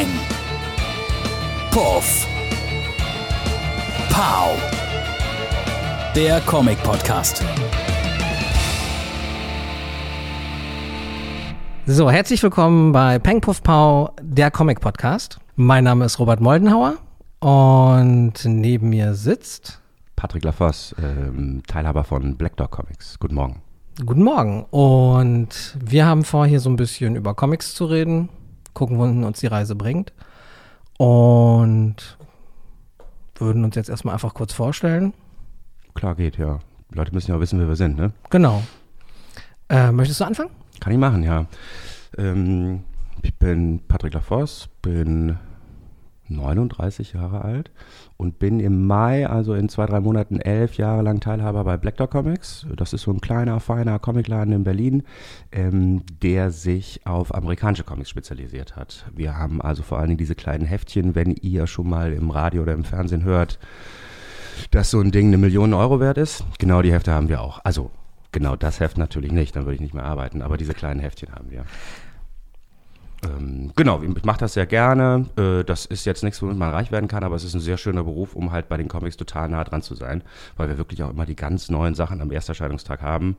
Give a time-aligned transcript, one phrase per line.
[0.00, 0.08] Peng.
[1.70, 2.26] Puff.
[4.08, 4.58] Pow.
[6.16, 7.44] Der Comic-Podcast.
[11.84, 15.38] So, herzlich willkommen bei Peng Puff Pow, der Comic-Podcast.
[15.56, 16.96] Mein Name ist Robert Moldenhauer
[17.40, 19.82] und neben mir sitzt
[20.16, 23.18] Patrick Lafosse, ähm, Teilhaber von Black Dog Comics.
[23.18, 23.60] Guten Morgen.
[24.06, 24.64] Guten Morgen.
[24.70, 28.30] Und wir haben vor, hier so ein bisschen über Comics zu reden,
[28.74, 30.12] gucken, wohin uns die Reise bringt.
[30.98, 32.18] Und
[33.36, 35.14] würden uns jetzt erstmal einfach kurz vorstellen.
[35.94, 36.58] Klar geht, ja.
[36.90, 38.12] Die Leute müssen ja wissen, wer wir sind, ne?
[38.30, 38.62] Genau.
[39.68, 40.50] Äh, möchtest du anfangen?
[40.80, 41.46] Kann ich machen, ja.
[42.18, 42.84] Ähm,
[43.22, 45.38] ich bin Patrick Lafosse, bin
[46.30, 47.70] 39 Jahre alt
[48.16, 51.96] und bin im Mai, also in zwei, drei Monaten, elf Jahre lang Teilhaber bei Black
[51.96, 52.66] Dog Comics.
[52.76, 55.02] Das ist so ein kleiner, feiner Comicladen in Berlin,
[55.52, 59.06] ähm, der sich auf amerikanische Comics spezialisiert hat.
[59.14, 62.62] Wir haben also vor allen Dingen diese kleinen Heftchen, wenn ihr schon mal im Radio
[62.62, 63.58] oder im Fernsehen hört,
[64.70, 66.44] dass so ein Ding eine Million Euro wert ist.
[66.58, 67.60] Genau die Hefte haben wir auch.
[67.64, 67.90] Also
[68.32, 71.32] genau das Heft natürlich nicht, dann würde ich nicht mehr arbeiten, aber diese kleinen Heftchen
[71.32, 71.64] haben wir.
[73.22, 75.26] Ähm, genau, ich mache das sehr gerne.
[75.36, 77.76] Äh, das ist jetzt nichts, womit man reich werden kann, aber es ist ein sehr
[77.76, 80.22] schöner Beruf, um halt bei den Comics total nah dran zu sein,
[80.56, 83.36] weil wir wirklich auch immer die ganz neuen Sachen am Ersterscheinungstag haben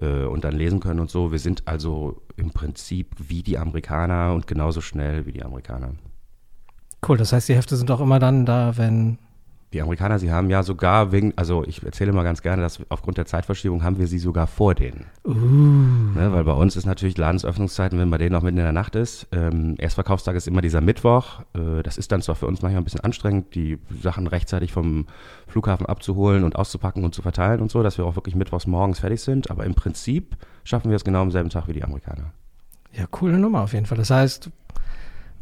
[0.00, 1.32] äh, und dann lesen können und so.
[1.32, 5.94] Wir sind also im Prinzip wie die Amerikaner und genauso schnell wie die Amerikaner.
[7.06, 9.18] Cool, das heißt, die Hefte sind auch immer dann da, wenn
[9.72, 13.18] die Amerikaner, sie haben ja sogar wegen, also ich erzähle mal ganz gerne, dass aufgrund
[13.18, 15.06] der Zeitverschiebung haben wir sie sogar vor denen.
[15.24, 15.34] Uh.
[15.34, 18.94] Ne, weil bei uns ist natürlich Ladensöffnungszeiten, wenn bei denen noch mitten in der Nacht
[18.94, 19.26] ist.
[19.32, 21.40] Ähm, Erstverkaufstag ist immer dieser Mittwoch.
[21.54, 25.06] Äh, das ist dann zwar für uns manchmal ein bisschen anstrengend, die Sachen rechtzeitig vom
[25.48, 29.00] Flughafen abzuholen und auszupacken und zu verteilen und so, dass wir auch wirklich mittwochs morgens
[29.00, 29.50] fertig sind.
[29.50, 32.32] Aber im Prinzip schaffen wir es genau am selben Tag wie die Amerikaner.
[32.92, 33.98] Ja, coole Nummer auf jeden Fall.
[33.98, 34.48] Das heißt,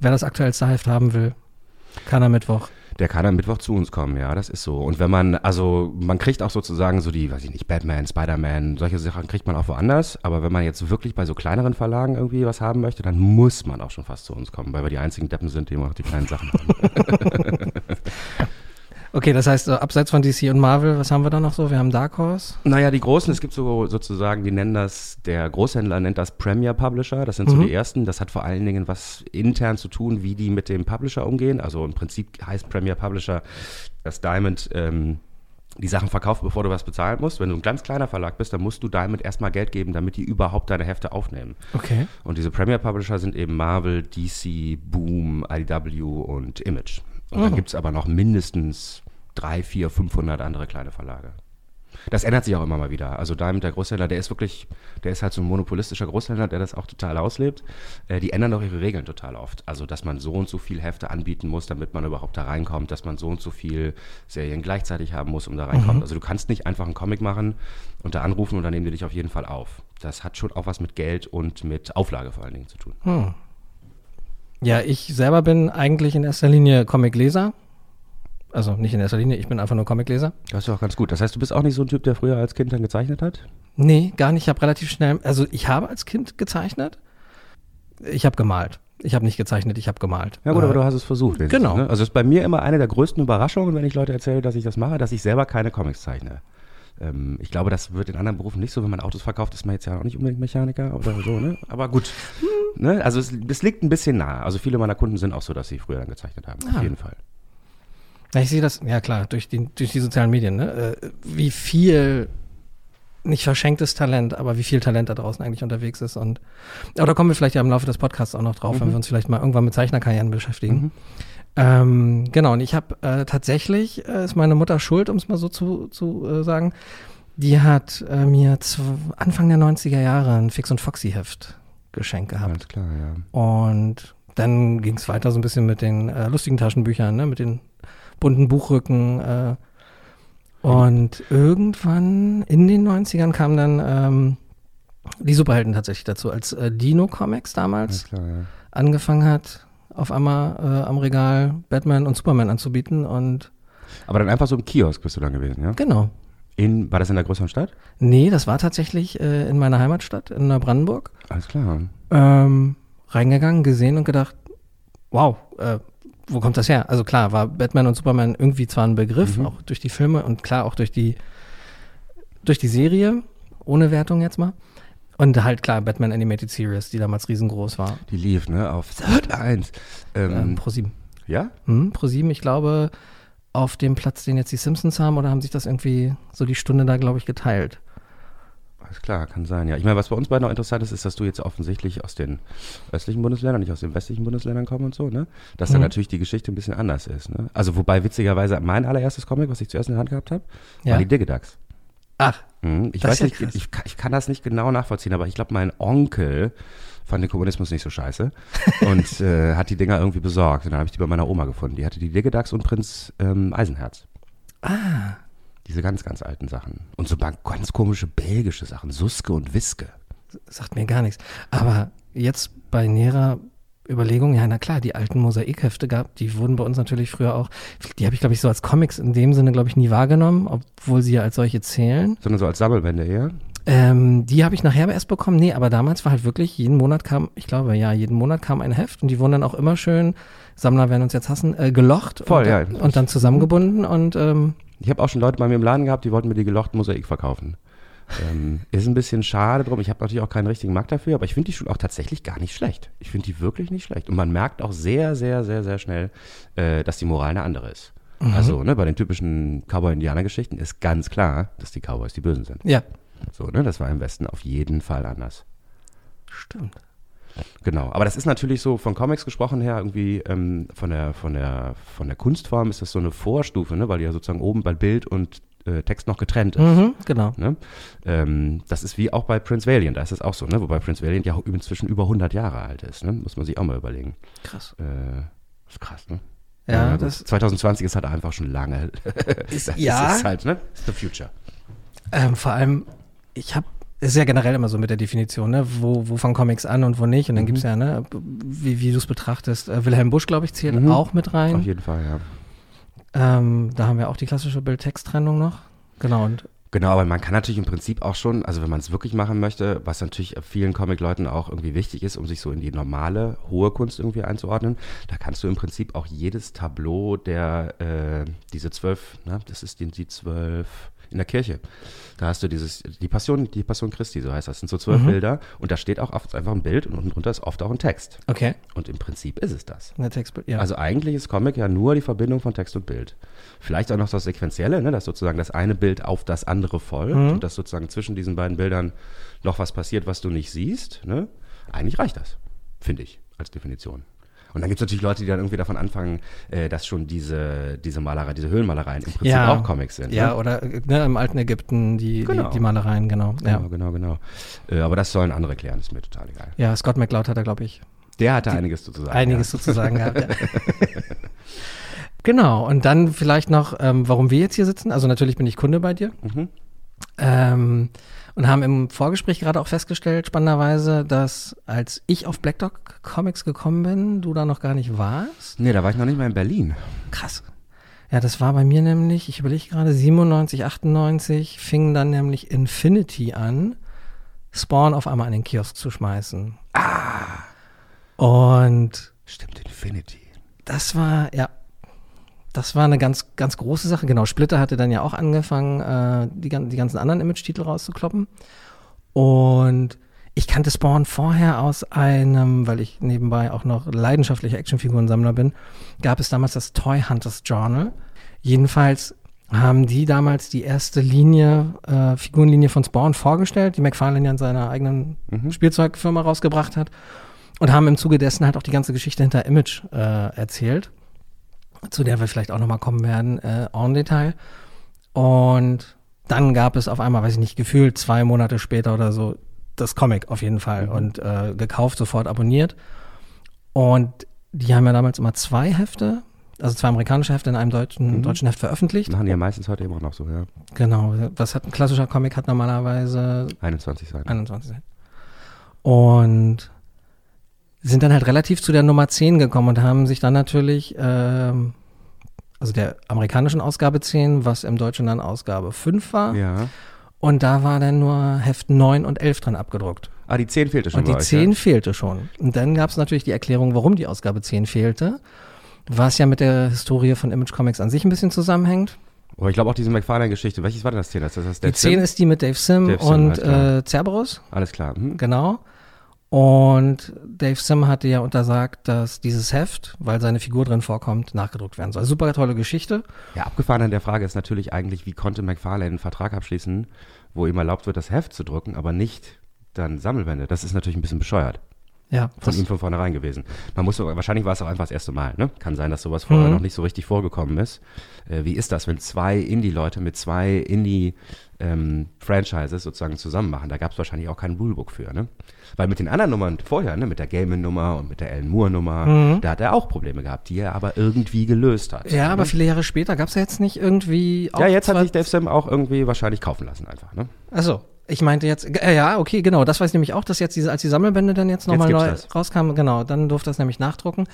[0.00, 1.34] wer das aktuellste Heft haben will,
[2.06, 4.78] kann am Mittwoch der kann am Mittwoch zu uns kommen, ja, das ist so.
[4.78, 8.76] Und wenn man, also man kriegt auch sozusagen so die, weiß ich nicht, Batman, Spider-Man,
[8.76, 10.18] solche Sachen kriegt man auch woanders.
[10.22, 13.66] Aber wenn man jetzt wirklich bei so kleineren Verlagen irgendwie was haben möchte, dann muss
[13.66, 15.86] man auch schon fast zu uns kommen, weil wir die einzigen Deppen sind, die immer
[15.86, 17.72] noch die kleinen Sachen haben.
[19.14, 21.70] Okay, das heißt, abseits von DC und Marvel, was haben wir da noch so?
[21.70, 22.54] Wir haben Dark Horse.
[22.64, 26.74] Naja, die großen, es gibt so sozusagen, die nennen das, der Großhändler nennt das Premier
[26.74, 27.66] Publisher, das sind so mhm.
[27.66, 28.06] die ersten.
[28.06, 31.60] Das hat vor allen Dingen was intern zu tun, wie die mit dem Publisher umgehen.
[31.60, 33.44] Also im Prinzip heißt Premier Publisher,
[34.02, 35.20] dass Diamond ähm,
[35.78, 37.38] die Sachen verkauft, bevor du was bezahlen musst.
[37.38, 40.16] Wenn du ein ganz kleiner Verlag bist, dann musst du Diamond erstmal Geld geben, damit
[40.16, 41.54] die überhaupt deine Hefte aufnehmen.
[41.72, 42.08] Okay.
[42.24, 47.00] Und diese Premier Publisher sind eben Marvel, DC, Boom, IDW und Image.
[47.30, 47.44] Und oh.
[47.44, 49.03] dann gibt es aber noch mindestens
[49.34, 51.34] drei, vier, 500 andere kleine Verlage.
[52.10, 53.18] Das ändert sich auch immer mal wieder.
[53.18, 54.66] Also Diamond, der Großhändler, der ist wirklich,
[55.02, 57.64] der ist halt so ein monopolistischer Großhändler, der das auch total auslebt.
[58.08, 59.62] Äh, die ändern doch ihre Regeln total oft.
[59.66, 62.90] Also, dass man so und so viel Hefte anbieten muss, damit man überhaupt da reinkommt,
[62.90, 63.94] dass man so und so viel
[64.26, 65.96] Serien gleichzeitig haben muss, um da reinkommt.
[65.96, 66.02] Mhm.
[66.02, 67.54] Also, du kannst nicht einfach einen Comic machen
[68.02, 69.82] und da anrufen und dann nehmen die dich auf jeden Fall auf.
[70.00, 72.94] Das hat schon auch was mit Geld und mit Auflage vor allen Dingen zu tun.
[73.02, 73.34] Hm.
[74.60, 77.52] Ja, ich selber bin eigentlich in erster Linie Comicleser
[78.54, 80.32] also nicht in erster Linie, ich bin einfach nur Comicleser.
[80.50, 81.10] Das ist auch ganz gut.
[81.12, 83.20] Das heißt, du bist auch nicht so ein Typ, der früher als Kind dann gezeichnet
[83.20, 83.46] hat?
[83.76, 84.44] Nee, gar nicht.
[84.44, 86.98] Ich habe relativ schnell, also ich habe als Kind gezeichnet.
[88.00, 88.80] Ich habe gemalt.
[88.98, 90.40] Ich habe nicht gezeichnet, ich habe gemalt.
[90.44, 91.40] Ja gut, äh, aber du hast es versucht.
[91.48, 91.76] Genau.
[91.76, 91.90] Ne?
[91.90, 94.64] Also ist bei mir immer eine der größten Überraschungen, wenn ich Leute erzähle, dass ich
[94.64, 96.40] das mache, dass ich selber keine Comics zeichne.
[97.00, 98.82] Ähm, ich glaube, das wird in anderen Berufen nicht so.
[98.82, 101.40] Wenn man Autos verkauft, ist man jetzt ja auch nicht unbedingt Mechaniker oder so.
[101.40, 101.58] Ne?
[101.68, 102.12] Aber gut.
[102.76, 103.04] ne?
[103.04, 104.42] Also es, es, liegt ein bisschen nah.
[104.42, 106.60] Also viele meiner Kunden sind auch so, dass sie früher dann gezeichnet haben.
[106.68, 106.76] Ah.
[106.76, 107.16] Auf jeden Fall.
[108.34, 110.96] Ich sehe das, ja klar, durch die, durch die sozialen Medien, ne?
[111.00, 112.28] Äh, wie viel
[113.24, 116.16] nicht verschenktes Talent, aber wie viel Talent da draußen eigentlich unterwegs ist.
[116.16, 116.40] Und
[116.98, 118.80] aber da kommen wir vielleicht ja im Laufe des Podcasts auch noch drauf, mhm.
[118.80, 120.74] wenn wir uns vielleicht mal irgendwann mit Zeichnerkarrieren beschäftigen.
[120.74, 120.90] Mhm.
[121.56, 125.36] Ähm, genau, und ich habe äh, tatsächlich, äh, ist meine Mutter schuld, um es mal
[125.38, 126.72] so zu, zu äh, sagen,
[127.36, 128.58] die hat äh, mir
[129.16, 131.58] Anfang der 90er Jahre ein Fix- und Foxy-Heft
[131.92, 132.52] geschenkt gehabt.
[132.52, 133.40] Ganz klar, ja.
[133.40, 137.38] Und dann ging es weiter so ein bisschen mit den äh, lustigen Taschenbüchern, ne, mit
[137.38, 137.60] den
[138.20, 139.20] bunten Buchrücken.
[139.20, 139.56] Äh,
[140.62, 144.36] und irgendwann in den 90ern kam dann ähm,
[145.18, 148.34] die Superhelden tatsächlich dazu, als äh, Dino Comics damals klar, ja.
[148.70, 153.52] angefangen hat, auf einmal äh, am Regal Batman und Superman anzubieten und
[154.06, 155.72] aber dann einfach so im Kiosk bist du dann gewesen, ja?
[155.72, 156.10] Genau.
[156.56, 157.72] In, war das in der größeren Stadt?
[157.98, 161.10] Nee, das war tatsächlich äh, in meiner Heimatstadt, in Neubrandenburg.
[161.28, 161.80] Alles klar.
[162.10, 162.76] Ähm,
[163.08, 164.36] reingegangen, gesehen und gedacht,
[165.10, 165.78] wow, äh,
[166.26, 166.88] wo kommt das her?
[166.90, 169.46] Also klar, war Batman und Superman irgendwie zwar ein Begriff, mhm.
[169.46, 171.16] auch durch die Filme und klar auch durch die,
[172.44, 173.22] durch die Serie,
[173.64, 174.52] ohne Wertung jetzt mal.
[175.16, 177.98] Und halt klar, Batman Animated Series, die damals riesengroß war.
[178.10, 179.70] Die lief, ne, auf Sat 1.
[180.14, 180.92] Ähm, Ähm, Pro 7.
[181.26, 181.50] ja?
[181.66, 182.90] Hm, Pro 7, ich glaube,
[183.52, 186.56] auf dem Platz, den jetzt die Simpsons haben, oder haben sich das irgendwie so die
[186.56, 187.80] Stunde da, glaube ich, geteilt?
[188.86, 189.76] Alles klar, kann sein, ja.
[189.76, 192.14] Ich meine, was bei uns beiden noch interessant ist, ist, dass du jetzt offensichtlich aus
[192.14, 192.38] den
[192.92, 195.26] östlichen Bundesländern, nicht aus den westlichen Bundesländern kommst und so, ne?
[195.56, 195.84] Dass dann Mhm.
[195.84, 197.48] natürlich die Geschichte ein bisschen anders ist, ne?
[197.54, 200.44] Also, wobei witzigerweise mein allererstes Comic, was ich zuerst in der Hand gehabt habe,
[200.84, 200.92] Ja.
[200.92, 201.56] war die Digidax.
[202.18, 202.90] Ach, Mhm.
[202.94, 205.52] Ich weiß ja nicht, ich, kann- ich kann das nicht genau nachvollziehen, aber ich glaube,
[205.52, 206.52] mein Onkel
[207.04, 208.30] fand den Kommunismus nicht so scheiße
[208.88, 210.64] und äh, hat die Dinger irgendwie besorgt.
[210.64, 211.76] Und dann habe ich die bei meiner Oma gefunden.
[211.76, 214.06] Die hatte die Digidax und Prinz ähm, Eisenherz.
[214.62, 215.16] ah,
[215.66, 216.80] Diese ganz, ganz alten Sachen.
[216.96, 218.90] Und so ganz komische belgische Sachen.
[218.90, 219.88] Suske und Wiske.
[220.48, 221.22] sagt mir gar nichts.
[221.50, 223.38] Aber jetzt bei näherer
[223.88, 227.50] Überlegung, ja, na klar, die alten Mosaikhefte gab, die wurden bei uns natürlich früher auch,
[227.98, 230.46] die habe ich, glaube ich, so als Comics in dem Sinne, glaube ich, nie wahrgenommen,
[230.46, 232.16] obwohl sie ja als solche zählen.
[232.20, 233.30] Sondern so als Sammelbände eher.
[233.66, 235.38] Ähm, die habe ich nachher erst bekommen.
[235.38, 238.60] Nee, aber damals war halt wirklich, jeden Monat kam, ich glaube, ja, jeden Monat kam
[238.60, 240.14] ein Heft und die wurden dann auch immer schön,
[240.54, 242.62] Sammler werden uns jetzt hassen, äh, gelocht Voll, und, ja.
[242.80, 246.04] und dann zusammengebunden und ähm, Ich habe auch schon Leute bei mir im Laden gehabt,
[246.04, 247.56] die wollten mir die gelochten Mosaik verkaufen.
[248.30, 249.80] ähm, ist ein bisschen schade drum.
[249.80, 252.22] Ich habe natürlich auch keinen richtigen Markt dafür, aber ich finde die schon auch tatsächlich
[252.22, 252.90] gar nicht schlecht.
[252.98, 254.10] Ich finde die wirklich nicht schlecht.
[254.10, 256.10] Und man merkt auch sehr, sehr, sehr, sehr schnell,
[256.54, 257.94] äh, dass die Moral eine andere ist.
[258.20, 262.58] Also, ne, bei den typischen Cowboy-Indianer-Geschichten ist ganz klar, dass die Cowboys die Bösen sind.
[262.64, 262.82] ja,
[263.32, 265.44] So, ne, das war im Westen auf jeden Fall anders.
[266.30, 266.74] stimmt.
[267.64, 271.34] Genau, aber das ist natürlich so von Comics gesprochen her irgendwie ähm, von der von
[271.34, 274.62] der von der Kunstform ist das so eine Vorstufe, ne, weil die ja sozusagen oben
[274.62, 276.62] bei Bild und äh, Text noch getrennt ist.
[276.62, 277.32] Mhm, genau.
[277.36, 277.56] Ne?
[278.04, 280.60] Ähm, das ist wie auch bei Prince Valiant, da ist es auch so, ne?
[280.60, 283.12] wobei Prince Valiant ja inzwischen über 100 Jahre alt ist, ne?
[283.12, 284.14] muss man sich auch mal überlegen.
[284.42, 284.76] Krass.
[284.78, 285.22] Äh,
[285.68, 286.20] ist krass, ne?
[286.66, 287.02] Ja, gut.
[287.02, 288.90] das 2020 ist halt einfach schon lange.
[289.50, 290.14] ist, das ja.
[290.14, 290.58] ist halt, ne?
[290.72, 291.30] It's the future.
[292.12, 292.86] Ähm, vor allem,
[293.34, 293.66] ich habe,
[294.00, 295.66] ist ja generell immer so mit der Definition, ne?
[295.80, 297.28] Wo, wo fangen Comics an und wo nicht?
[297.30, 297.48] Und dann Mhm.
[297.48, 299.68] gibt's ja, ne, wie, wie du es betrachtest.
[299.68, 300.90] Äh, Wilhelm Busch, glaube ich, zählt Mhm.
[300.90, 301.62] auch mit Auf rein.
[301.62, 302.20] jeden Fall, ja.
[303.14, 305.58] Ähm, da haben wir auch die klassische Bild-Text-Trennung noch.
[306.00, 308.90] Genau, und Genau, aber man kann natürlich im Prinzip auch schon, also wenn man es
[308.90, 312.60] wirklich machen möchte, was natürlich vielen Comic-Leuten auch irgendwie wichtig ist, um sich so in
[312.60, 314.76] die normale, hohe Kunst irgendwie einzuordnen,
[315.06, 319.78] da kannst du im Prinzip auch jedes Tableau der, äh, diese zwölf, ne, das ist
[319.78, 321.60] die, die zwölf in der Kirche.
[322.18, 324.56] Da hast du dieses, die Passion, die Passion Christi, so heißt das.
[324.56, 325.06] Das sind so zwölf Mhm.
[325.06, 327.70] Bilder und da steht auch oft einfach ein Bild und unten drunter ist oft auch
[327.70, 328.18] ein Text.
[328.28, 329.94] okay, Und im Prinzip ist es das.
[329.98, 330.58] eine Textbild, ja.
[330.58, 333.16] Also eigentlich ist Comic ja nur die Verbindung von Text und Bild.
[333.58, 337.16] Vielleicht auch noch das Sequenzielle, ne, dass sozusagen das eine Bild auf das andere folgt
[337.16, 337.30] Mhm.
[337.30, 338.92] und dass sozusagen zwischen diesen beiden Bildern
[339.42, 341.00] noch was passiert, was du nicht siehst.
[341.04, 341.26] Ne?
[341.72, 342.36] Eigentlich reicht das,
[342.80, 344.04] finde ich, als Definition.
[344.54, 346.20] Und dann gibt es natürlich Leute, die dann irgendwie davon anfangen,
[346.50, 349.52] äh, dass schon diese, diese Malerei, diese Höhlenmalereien im Prinzip Ja.
[349.52, 350.12] auch Comics sind.
[350.14, 350.36] ja, ne?
[350.36, 352.44] oder ne, im alten Ägypten die, Genau.
[352.44, 353.34] die, die Malereien, genau.
[353.44, 353.56] Ja.
[353.58, 354.18] Genau, genau, genau.
[354.70, 356.48] Äh, aber das sollen andere klären, ist mir total egal.
[356.56, 357.80] ja, Scott McCloud hat da, glaube ich,
[358.20, 359.10] Der hatte einiges zu sagen.
[359.10, 360.20] einiges sozusagen gehabt.
[360.20, 360.26] Ja.
[362.22, 364.92] genau, und dann vielleicht noch, ähm, warum wir jetzt hier sitzen.
[364.92, 366.12] Also natürlich bin ich Kunde bei dir.
[366.22, 366.30] Ja.
[366.42, 366.48] Mhm.
[367.18, 367.88] Ähm,
[368.34, 373.44] und haben im Vorgespräch gerade auch festgestellt, spannenderweise, dass als ich auf Black Dog Comics
[373.44, 375.60] gekommen bin, du da noch gar nicht warst.
[375.60, 376.74] Nee, da war ich noch nicht mal in Berlin.
[377.10, 377.42] Krass.
[378.10, 383.34] Ja, das war bei mir nämlich, ich überlege gerade, 97, 98 fing dann nämlich Infinity
[383.34, 383.76] an,
[384.52, 386.58] Spawn auf einmal an den Kiosk zu schmeißen.
[386.74, 387.42] Ah.
[388.16, 390.20] Und Stimmt, Infinity.
[390.64, 391.48] das war, ja,
[392.54, 394.06] das war eine ganz, ganz große Sache.
[394.06, 398.28] Genau, Splitter hatte dann ja auch angefangen, äh, die, die ganzen anderen Image-Titel rauszukloppen.
[399.12, 399.98] Und
[400.34, 405.52] ich kannte Spawn vorher aus einem, weil ich nebenbei auch noch leidenschaftlicher Actionfigurensammler bin,
[406.00, 407.92] gab es damals das Toy Hunters Journal.
[408.40, 409.16] Jedenfalls
[409.50, 414.38] haben die damals die erste Linie, äh, Figurenlinie von Spawn vorgestellt, die McFarlane ja in
[414.38, 415.16] seiner eigenen
[415.50, 416.90] Spielzeugfirma rausgebracht hat.
[417.60, 420.90] Und haben im Zuge dessen halt auch die ganze Geschichte hinter Image äh, erzählt,
[421.90, 424.34] zu der wir vielleicht auch nochmal kommen werden, äh, en Detail.
[425.12, 425.96] Und
[426.28, 429.36] dann gab es auf einmal, weiß ich nicht, gefühlt zwei Monate später oder so,
[429.76, 432.76] das Comic auf jeden Fall und äh, gekauft, sofort abonniert.
[433.72, 434.12] Und
[434.52, 436.22] die haben ja damals immer zwei Hefte,
[436.60, 439.10] also zwei amerikanische Hefte in einem deutschen, deutschen Heft veröffentlicht.
[439.10, 440.44] Machen die ja meistens heute immer noch so, ja.
[440.74, 444.28] Genau, was hat ein klassischer Comic hat normalerweise 21 Seiten.
[444.28, 444.82] 21 Seiten.
[445.82, 446.70] Und
[447.84, 451.74] sind dann halt relativ zu der Nummer 10 gekommen und haben sich dann natürlich, ähm,
[452.58, 456.34] also der amerikanischen Ausgabe 10, was im Deutschen dann Ausgabe 5 war.
[456.34, 456.68] Ja.
[457.20, 460.10] Und da war dann nur Heft 9 und 11 dran abgedruckt.
[460.26, 461.54] Ah, die 10 fehlte schon Und die euch, 10 ja?
[461.56, 462.30] fehlte schon.
[462.38, 465.20] Und dann gab es natürlich die Erklärung, warum die Ausgabe 10 fehlte.
[465.86, 468.96] Was ja mit der Historie von Image Comics an sich ein bisschen zusammenhängt.
[469.36, 470.62] Aber ich glaube auch diese McFarlane-Geschichte.
[470.62, 471.22] Welches war denn das 10?
[471.24, 472.00] Ist das das Die Dave 10 Sim?
[472.02, 473.78] ist die mit Dave Sim Dave Sim, und klar.
[473.78, 474.94] äh, Cerberus, Alles klar.
[474.96, 475.18] Hm?
[475.18, 475.58] genau.
[476.34, 481.78] Und Dave Sim hatte ja untersagt, dass dieses Heft, weil seine Figur drin vorkommt, nachgedruckt
[481.78, 482.04] werden soll.
[482.04, 483.04] Super tolle Geschichte.
[483.36, 486.88] Ja, abgefahren an der Frage ist natürlich eigentlich, wie konnte McFarlane einen Vertrag abschließen,
[487.34, 489.38] wo ihm erlaubt wird, das Heft zu drucken, aber nicht
[489.74, 490.48] dann Sammelbände.
[490.48, 491.60] Das ist natürlich ein bisschen bescheuert.
[492.10, 493.44] Ja, von ihm von vornherein gewesen.
[493.76, 495.34] Man muss, wahrscheinlich war es auch einfach das erste Mal.
[495.36, 495.50] Ne?
[495.60, 496.54] Kann sein, dass sowas vorher Mhm.
[496.54, 497.80] noch nicht so richtig vorgekommen ist.
[498.28, 500.58] Äh, wie ist das, wenn zwei Indie-Leute mit zwei
[501.58, 503.68] Indie-Franchises sozusagen zusammen machen?
[503.68, 505.12] Da gab es wahrscheinlich auch kein Rulebook für.
[505.12, 505.28] Ne?
[505.76, 509.06] Weil mit den anderen Nummern vorher, ne, mit der Gaiman-Nummer und mit der Alan Moore-Nummer,
[509.06, 509.40] Mhm.
[509.40, 512.10] da hat er auch Probleme gehabt, die er aber irgendwie gelöst hat.
[512.10, 512.30] ja, ne?
[512.32, 515.12] aber viele Jahre später gab es ja jetzt nicht irgendwie auch Ja, jetzt hat sich
[515.12, 517.12] Dave Sam auch irgendwie wahrscheinlich kaufen lassen einfach.
[517.14, 517.28] Ne?
[517.50, 520.56] Achso, ich meinte jetzt, äh, ja, okay, genau, das weiß ich nämlich auch, dass jetzt
[520.56, 522.34] diese, als die Sammelbände dann jetzt nochmal neu das.
[522.34, 524.26] rauskamen, genau, dann durfte das nämlich nachdrucken.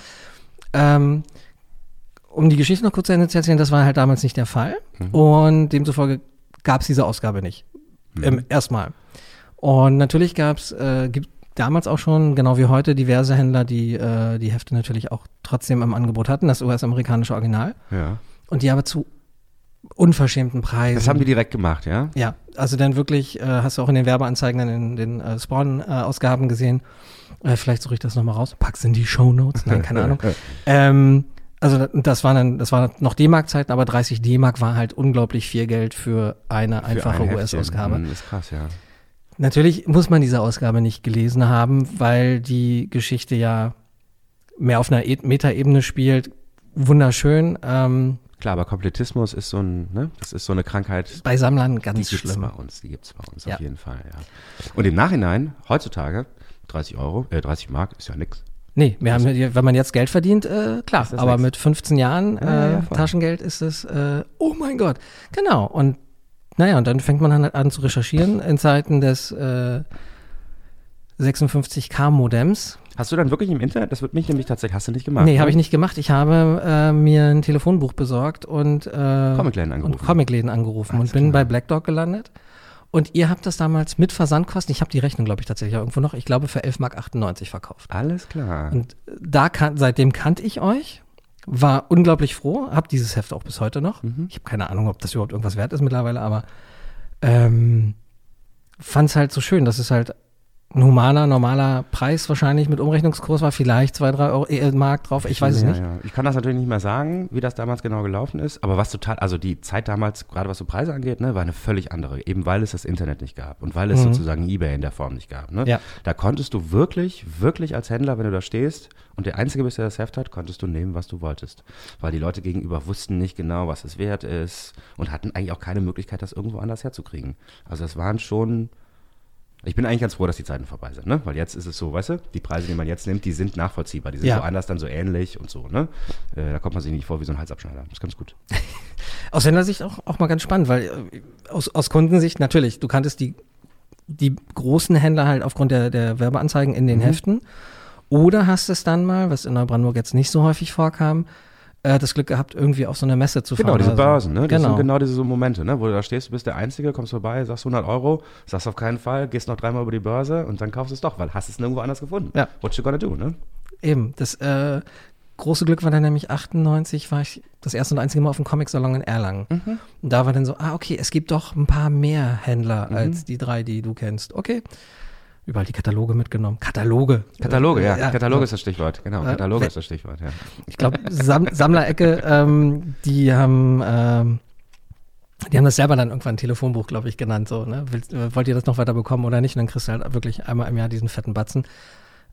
[0.73, 1.23] Ähm,
[2.29, 4.45] um die Geschichte noch kurz zu Ende zu erzählen, das war halt damals nicht der
[4.45, 4.77] Fall
[5.11, 6.21] und demzufolge
[6.63, 7.65] gab es diese Ausgabe nicht.
[8.21, 8.91] Ähm, erstmal.
[9.55, 13.93] Und natürlich gab es, äh, gibt damals auch schon, genau wie heute, diverse Händler, die
[13.93, 17.75] äh, die Hefte natürlich auch trotzdem im Angebot hatten, das US-amerikanische Original.
[17.91, 18.17] Ja.
[18.47, 19.05] Und die aber zu
[19.95, 20.95] unverschämten Preisen.
[20.95, 22.09] Das haben die direkt gemacht, ja?
[22.15, 25.39] Ja, also dann wirklich, äh, hast du auch in den Werbeanzeigen, dann in den äh,
[25.39, 26.81] Spawn-Ausgaben gesehen.
[27.43, 28.55] Äh, vielleicht suche ich das nochmal raus.
[28.57, 29.65] Pack's in die Shownotes.
[29.65, 30.19] Nein, keine Ahnung.
[30.65, 31.25] Ähm,
[31.61, 35.47] also da- das war dann, das war noch D-Mark-Zeiten, aber 30 D-Mark war halt unglaublich
[35.47, 37.33] viel Geld für eine Für einfache ein.
[37.33, 37.95] US-Ausgabe.
[37.95, 38.67] Hm, ist krass, ja.
[39.37, 43.73] Natürlich muss man diese Ausgabe nicht gelesen haben, weil die Geschichte ja
[44.59, 46.31] mehr auf einer e Metaebene spielt.
[46.75, 47.57] Wunderschön.
[47.63, 51.75] Ähm, Klar, aber Komplettismus ist so ein, ne, das ist so eine Krankheit, bei Sammlern
[51.75, 52.41] die ganz gibt's schlimm.
[52.41, 53.55] bei uns, die gibt's bei uns Ja.
[53.55, 54.19] auf jeden Fall, ja.
[54.75, 56.25] Und im Nachhinein, heutzutage,
[56.67, 58.43] 30 Euro, äh, 30 Mark ist ja nix.
[58.73, 61.07] Nee, wir haben, wenn man jetzt Geld verdient, äh, klar.
[61.17, 61.41] Aber nix.
[61.41, 62.97] mit 15 Jahren Ja, ja, äh, voll.
[62.97, 64.97] Taschengeld ist es, äh, oh mein Gott.
[65.33, 65.65] Genau.
[65.65, 65.97] Und
[66.57, 69.81] naja, und dann fängt man halt an zu recherchieren in Zeiten des äh,
[71.19, 72.77] 56K-Modems.
[72.97, 75.25] Hast du dann wirklich im Internet, das wird mich nämlich tatsächlich, hast du nicht gemacht?
[75.25, 75.39] Nee, ne?
[75.39, 75.97] habe ich nicht gemacht.
[75.97, 79.99] Ich habe äh, mir ein Telefonbuch besorgt und, äh, Comicläden angerufen.
[79.99, 81.43] und Comicläden angerufen Alles und bin klar.
[81.43, 82.31] bei Black Dog gelandet.
[82.91, 85.81] Und ihr habt das damals mit Versandkosten, ich habe die Rechnung, glaube ich, tatsächlich auch
[85.81, 87.89] irgendwo noch, ich glaube für 11,98 Mark verkauft.
[87.89, 88.71] Alles klar.
[88.73, 91.01] Und da kan seitdem kannte ich euch,
[91.45, 94.03] war unglaublich froh, habe dieses Heft auch bis heute noch.
[94.03, 94.27] Mhm.
[94.29, 96.43] Ich habe keine Ahnung, ob das überhaupt irgendwas wert ist mittlerweile, aber
[97.21, 97.95] ähm,
[98.77, 100.13] fand es halt so schön, dass es halt
[100.73, 105.25] ein humaner, normaler Preis wahrscheinlich mit Umrechnungskurs war, vielleicht zwei, drei Euro, äh, Mark drauf,
[105.25, 105.81] ich weiß es ja, nicht.
[105.81, 105.99] Ja.
[106.03, 108.89] Ich kann das natürlich nicht mehr sagen, wie das damals genau gelaufen ist, aber was
[108.91, 112.25] total, also die Zeit damals, gerade was so Preise angeht, ne, war eine völlig andere,
[112.25, 114.13] eben weil es das Internet nicht gab und weil es Mhm.
[114.13, 115.51] sozusagen Ebay in der Form nicht gab.
[115.51, 115.65] Ne?
[115.67, 115.79] Ja.
[116.03, 119.77] Da konntest du wirklich, wirklich als Händler, wenn du da stehst und der Einzige bist,
[119.77, 121.63] der das Heft hat, konntest du nehmen, was du wolltest.
[121.99, 125.59] Weil die Leute gegenüber wussten nicht genau, was es wert ist und hatten eigentlich auch
[125.59, 127.35] keine Möglichkeit, das irgendwo anders herzukriegen.
[127.65, 128.69] Also das waren schon
[129.63, 131.21] ich bin eigentlich ganz froh, dass die Zeiten vorbei sind, ne?
[131.23, 133.57] Weil jetzt ist es so, weißt du, die Preise, die man jetzt nimmt, die sind
[133.57, 134.11] nachvollziehbar.
[134.11, 134.39] Die sind Ja.
[134.39, 135.87] woanders dann so ähnlich und so, ne?
[136.35, 137.81] Äh, da kommt man sich nicht vor wie so ein Halsabschneider.
[137.83, 138.35] Das ist ganz gut.
[139.31, 143.19] Aus Händlersicht auch, auch mal ganz spannend, weil äh, aus, aus Kundensicht natürlich, du kanntest
[143.19, 143.35] die,
[144.07, 147.03] die großen Händler halt aufgrund der, der Werbeanzeigen in den Mhm.
[147.03, 147.41] Heften.
[148.09, 151.25] Oder hast es dann mal, was in Neubrandenburg jetzt nicht so häufig vorkam,
[151.83, 153.65] äh, das Glück gehabt, irgendwie auf so eine Messe zu fahren.
[153.67, 153.91] Genau, diese.
[153.95, 154.41] Börsen, ne?
[154.47, 154.69] Das Genau.
[154.69, 155.79] sind genau diese so Momente, ne?
[155.79, 158.75] Wo du da stehst, du bist der Einzige, kommst vorbei, sagst 100 Euro, sagst auf
[158.75, 161.33] keinen Fall, gehst noch dreimal über die Börse und dann kaufst du es doch, weil
[161.33, 162.31] hast es nirgendwo anders gefunden.
[162.37, 162.47] Ja.
[162.61, 163.33] What you gonna do, ne?
[163.81, 164.81] Eben, das äh,
[165.37, 168.45] große Glück war dann nämlich 98, war ich das erste und einzige Mal auf dem
[168.45, 169.47] Comic-Salon in Erlangen.
[169.49, 169.79] Mhm.
[170.03, 172.95] Und da war dann so, ah, okay, es gibt doch ein paar mehr Händler Mhm.
[172.97, 174.33] als die drei, die du kennst.
[174.33, 174.61] Okay.
[175.45, 176.59] Überall die Kataloge mitgenommen.
[176.59, 177.23] Kataloge.
[177.41, 177.97] Kataloge, ja.
[177.97, 178.43] Ja, Kataloge genau.
[178.43, 179.23] ist das Stichwort, genau.
[179.23, 180.27] Ja, Kataloge wenn- ist das Stichwort, ja.
[180.67, 184.39] Ich glaube, Sam Sammlerecke, ähm, die haben, ähm,
[185.51, 187.47] die haben das selber dann irgendwann Telefonbuch, glaube ich, genannt.
[187.47, 187.85] So, ne?
[187.89, 189.55] Willst, äh, wollt ihr das noch weiter bekommen oder nicht?
[189.55, 191.65] Und dann kriegst du halt wirklich einmal im Jahr diesen fetten Batzen.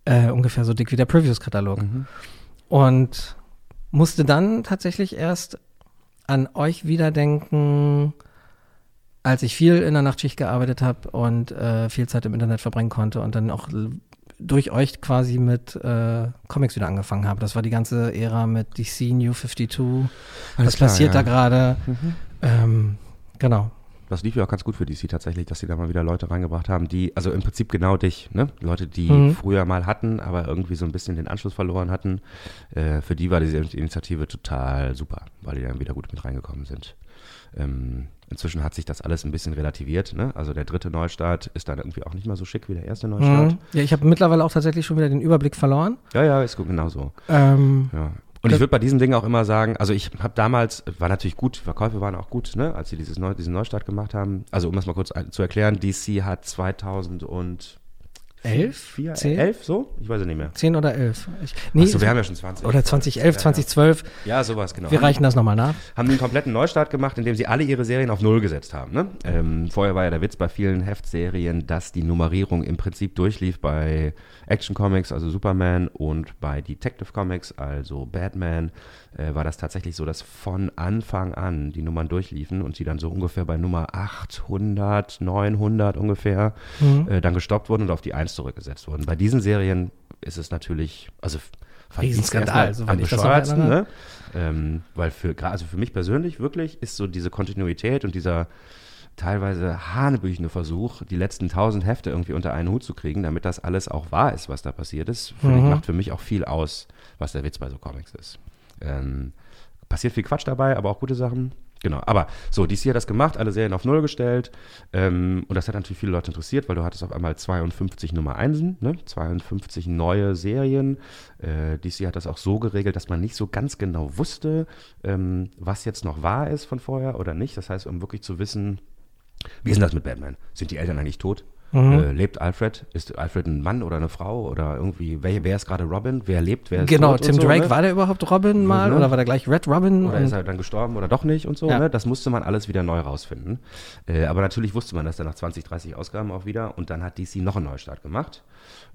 [0.05, 1.81] Äh, ungefähr so dick wie der Previews-Katalog.
[1.83, 2.07] Mhm.
[2.69, 3.37] Und
[3.91, 5.59] musste dann tatsächlich erst
[6.27, 8.13] an euch wieder denken,
[9.29, 12.89] als ich viel in der Nachtschicht gearbeitet habe und äh, viel Zeit im Internet verbringen
[12.89, 13.69] konnte und dann auch
[14.41, 17.41] durch euch quasi mit äh, Comics wieder angefangen habe.
[17.41, 19.81] Das war die ganze Ära mit DC New 52.
[19.81, 20.09] Alles
[20.57, 21.23] Was klar, passiert ja.
[21.23, 21.77] da gerade?
[21.87, 22.15] Mhm.
[22.43, 22.99] Ähm,
[23.39, 23.71] genau.
[24.09, 26.31] Das lief ja auch ganz gut für DC tatsächlich, dass sie da mal wieder Leute
[26.31, 28.49] reingebracht haben, die, also im Prinzip genau dich, ne?
[28.61, 29.35] Leute, die Mhm.
[29.35, 32.23] früher mal hatten, aber irgendwie so ein bisschen den Anschluss verloren hatten.
[32.75, 36.65] Äh, für die war diese Initiative total super, weil die dann wieder gut mit reingekommen
[36.65, 36.97] sind.
[37.57, 40.33] Ähm, inzwischen hat sich das alles ein bisschen relativiert, ne?
[40.35, 43.09] Also der dritte Neustart ist dann irgendwie auch nicht mehr so schick wie der erste
[43.09, 43.53] Neustart.
[43.53, 43.59] Mhm.
[43.73, 45.97] Ja, ich habe mittlerweile auch tatsächlich schon wieder den Überblick verloren.
[46.15, 47.13] Ja, ja, ist gut, genau so.
[47.29, 48.13] Ähm, Ja.
[48.41, 51.37] Und ich würde bei diesem Ding auch immer sagen, also ich habe damals, war natürlich
[51.37, 54.45] gut, Verkäufe waren auch gut, ne, als sie dieses Neu, diesen Neustart gemacht haben.
[54.53, 57.81] Also um das mal kurz zu erklären, DC hat 2000 und
[58.43, 58.77] Elf?
[58.77, 59.39] vier, Zehn?
[59.39, 59.95] elf so?
[60.01, 60.53] Ich weiß es nicht mehr.
[60.55, 61.29] 10 oder 11?
[61.43, 62.67] Ich, nee, Achso, wir haben ja schon 20.
[62.67, 64.05] oder 2011, 2012.
[64.25, 64.91] Ja, sowas, genau.
[64.91, 65.75] Wir reichen das nochmal nach.
[65.97, 68.93] haben einen kompletten Neustart gemacht, indem sie alle ihre Serien auf Null gesetzt haben.
[68.93, 69.09] Ne?
[69.25, 73.61] Ähm, vorher war ja der Witz bei vielen Heftserien, dass die Nummerierung im Prinzip durchlief
[73.61, 74.15] bei
[74.47, 78.71] Action Comics, also Superman, und bei Detective Comics, also Batman,
[79.17, 82.99] äh, war das tatsächlich so, dass von Anfang an die Nummern durchliefen und sie dann
[82.99, 86.55] so ungefähr bei Nummer 800, 900 ungefähr
[87.09, 89.07] äh, dann gestoppt wurden und auf die 1 zurückgesetzt wurden.
[89.07, 91.39] Bei diesen Serien ist es natürlich, also
[92.01, 93.69] Riesenskandal, soweit am ich das erinnere.
[93.69, 93.87] ne?
[94.35, 98.47] Ähm, weil für, also für mich persönlich wirklich ist so diese Kontinuität und dieser
[99.17, 103.59] teilweise hanebüchende Versuch, die letzten tausend Hefte irgendwie unter einen Hut zu kriegen, damit das
[103.59, 106.89] alles auch wahr ist, was da passiert ist, ich, macht für mich auch viel aus,
[107.19, 108.39] was der Witz bei so Comics ist.
[108.81, 109.33] Ähm,
[109.89, 111.53] passiert viel Quatsch dabei, aber auch gute Sachen.
[111.81, 114.51] Genau, aber so, DC hat das gemacht, alle Serien auf Null gestellt
[114.93, 118.35] ähm, und das hat natürlich viele Leute interessiert, weil du hattest auf einmal 52 Nummer
[118.35, 118.95] Einsen, ne?
[119.05, 120.99] 52 neue Serien.
[121.39, 124.67] Äh, DC hat das auch so geregelt, dass man nicht so ganz genau wusste,
[125.05, 127.57] ähm, was jetzt noch wahr ist von vorher oder nicht.
[127.57, 128.81] Das heißt, um wirklich zu wissen,
[129.63, 130.37] wie ist denn das mit Batman?
[130.55, 131.45] Sind die Eltern eigentlich tot?
[131.73, 132.87] Äh, lebt Alfred?
[132.95, 134.49] Ist Alfred ein Mann oder eine Frau?
[134.49, 136.23] Oder irgendwie, wer, wer ist gerade Robin?
[136.25, 136.71] Wer lebt?
[136.71, 137.71] Wer ist Genau, Tim so, Drake, ne?
[137.71, 138.97] war der überhaupt Robin mal ne?
[138.97, 140.07] oder war der gleich Red Robin?
[140.07, 141.69] Oder ist er dann gestorben oder doch nicht und so.
[141.69, 141.79] Ja.
[141.79, 141.91] Ne?
[141.91, 143.59] Das musste man alles wieder neu rausfinden.
[144.07, 146.79] Äh, aber natürlich wusste man das dann nach 20, 30 Ausgaben auch wieder.
[146.79, 148.43] Und dann hat DC noch einen Neustart gemacht.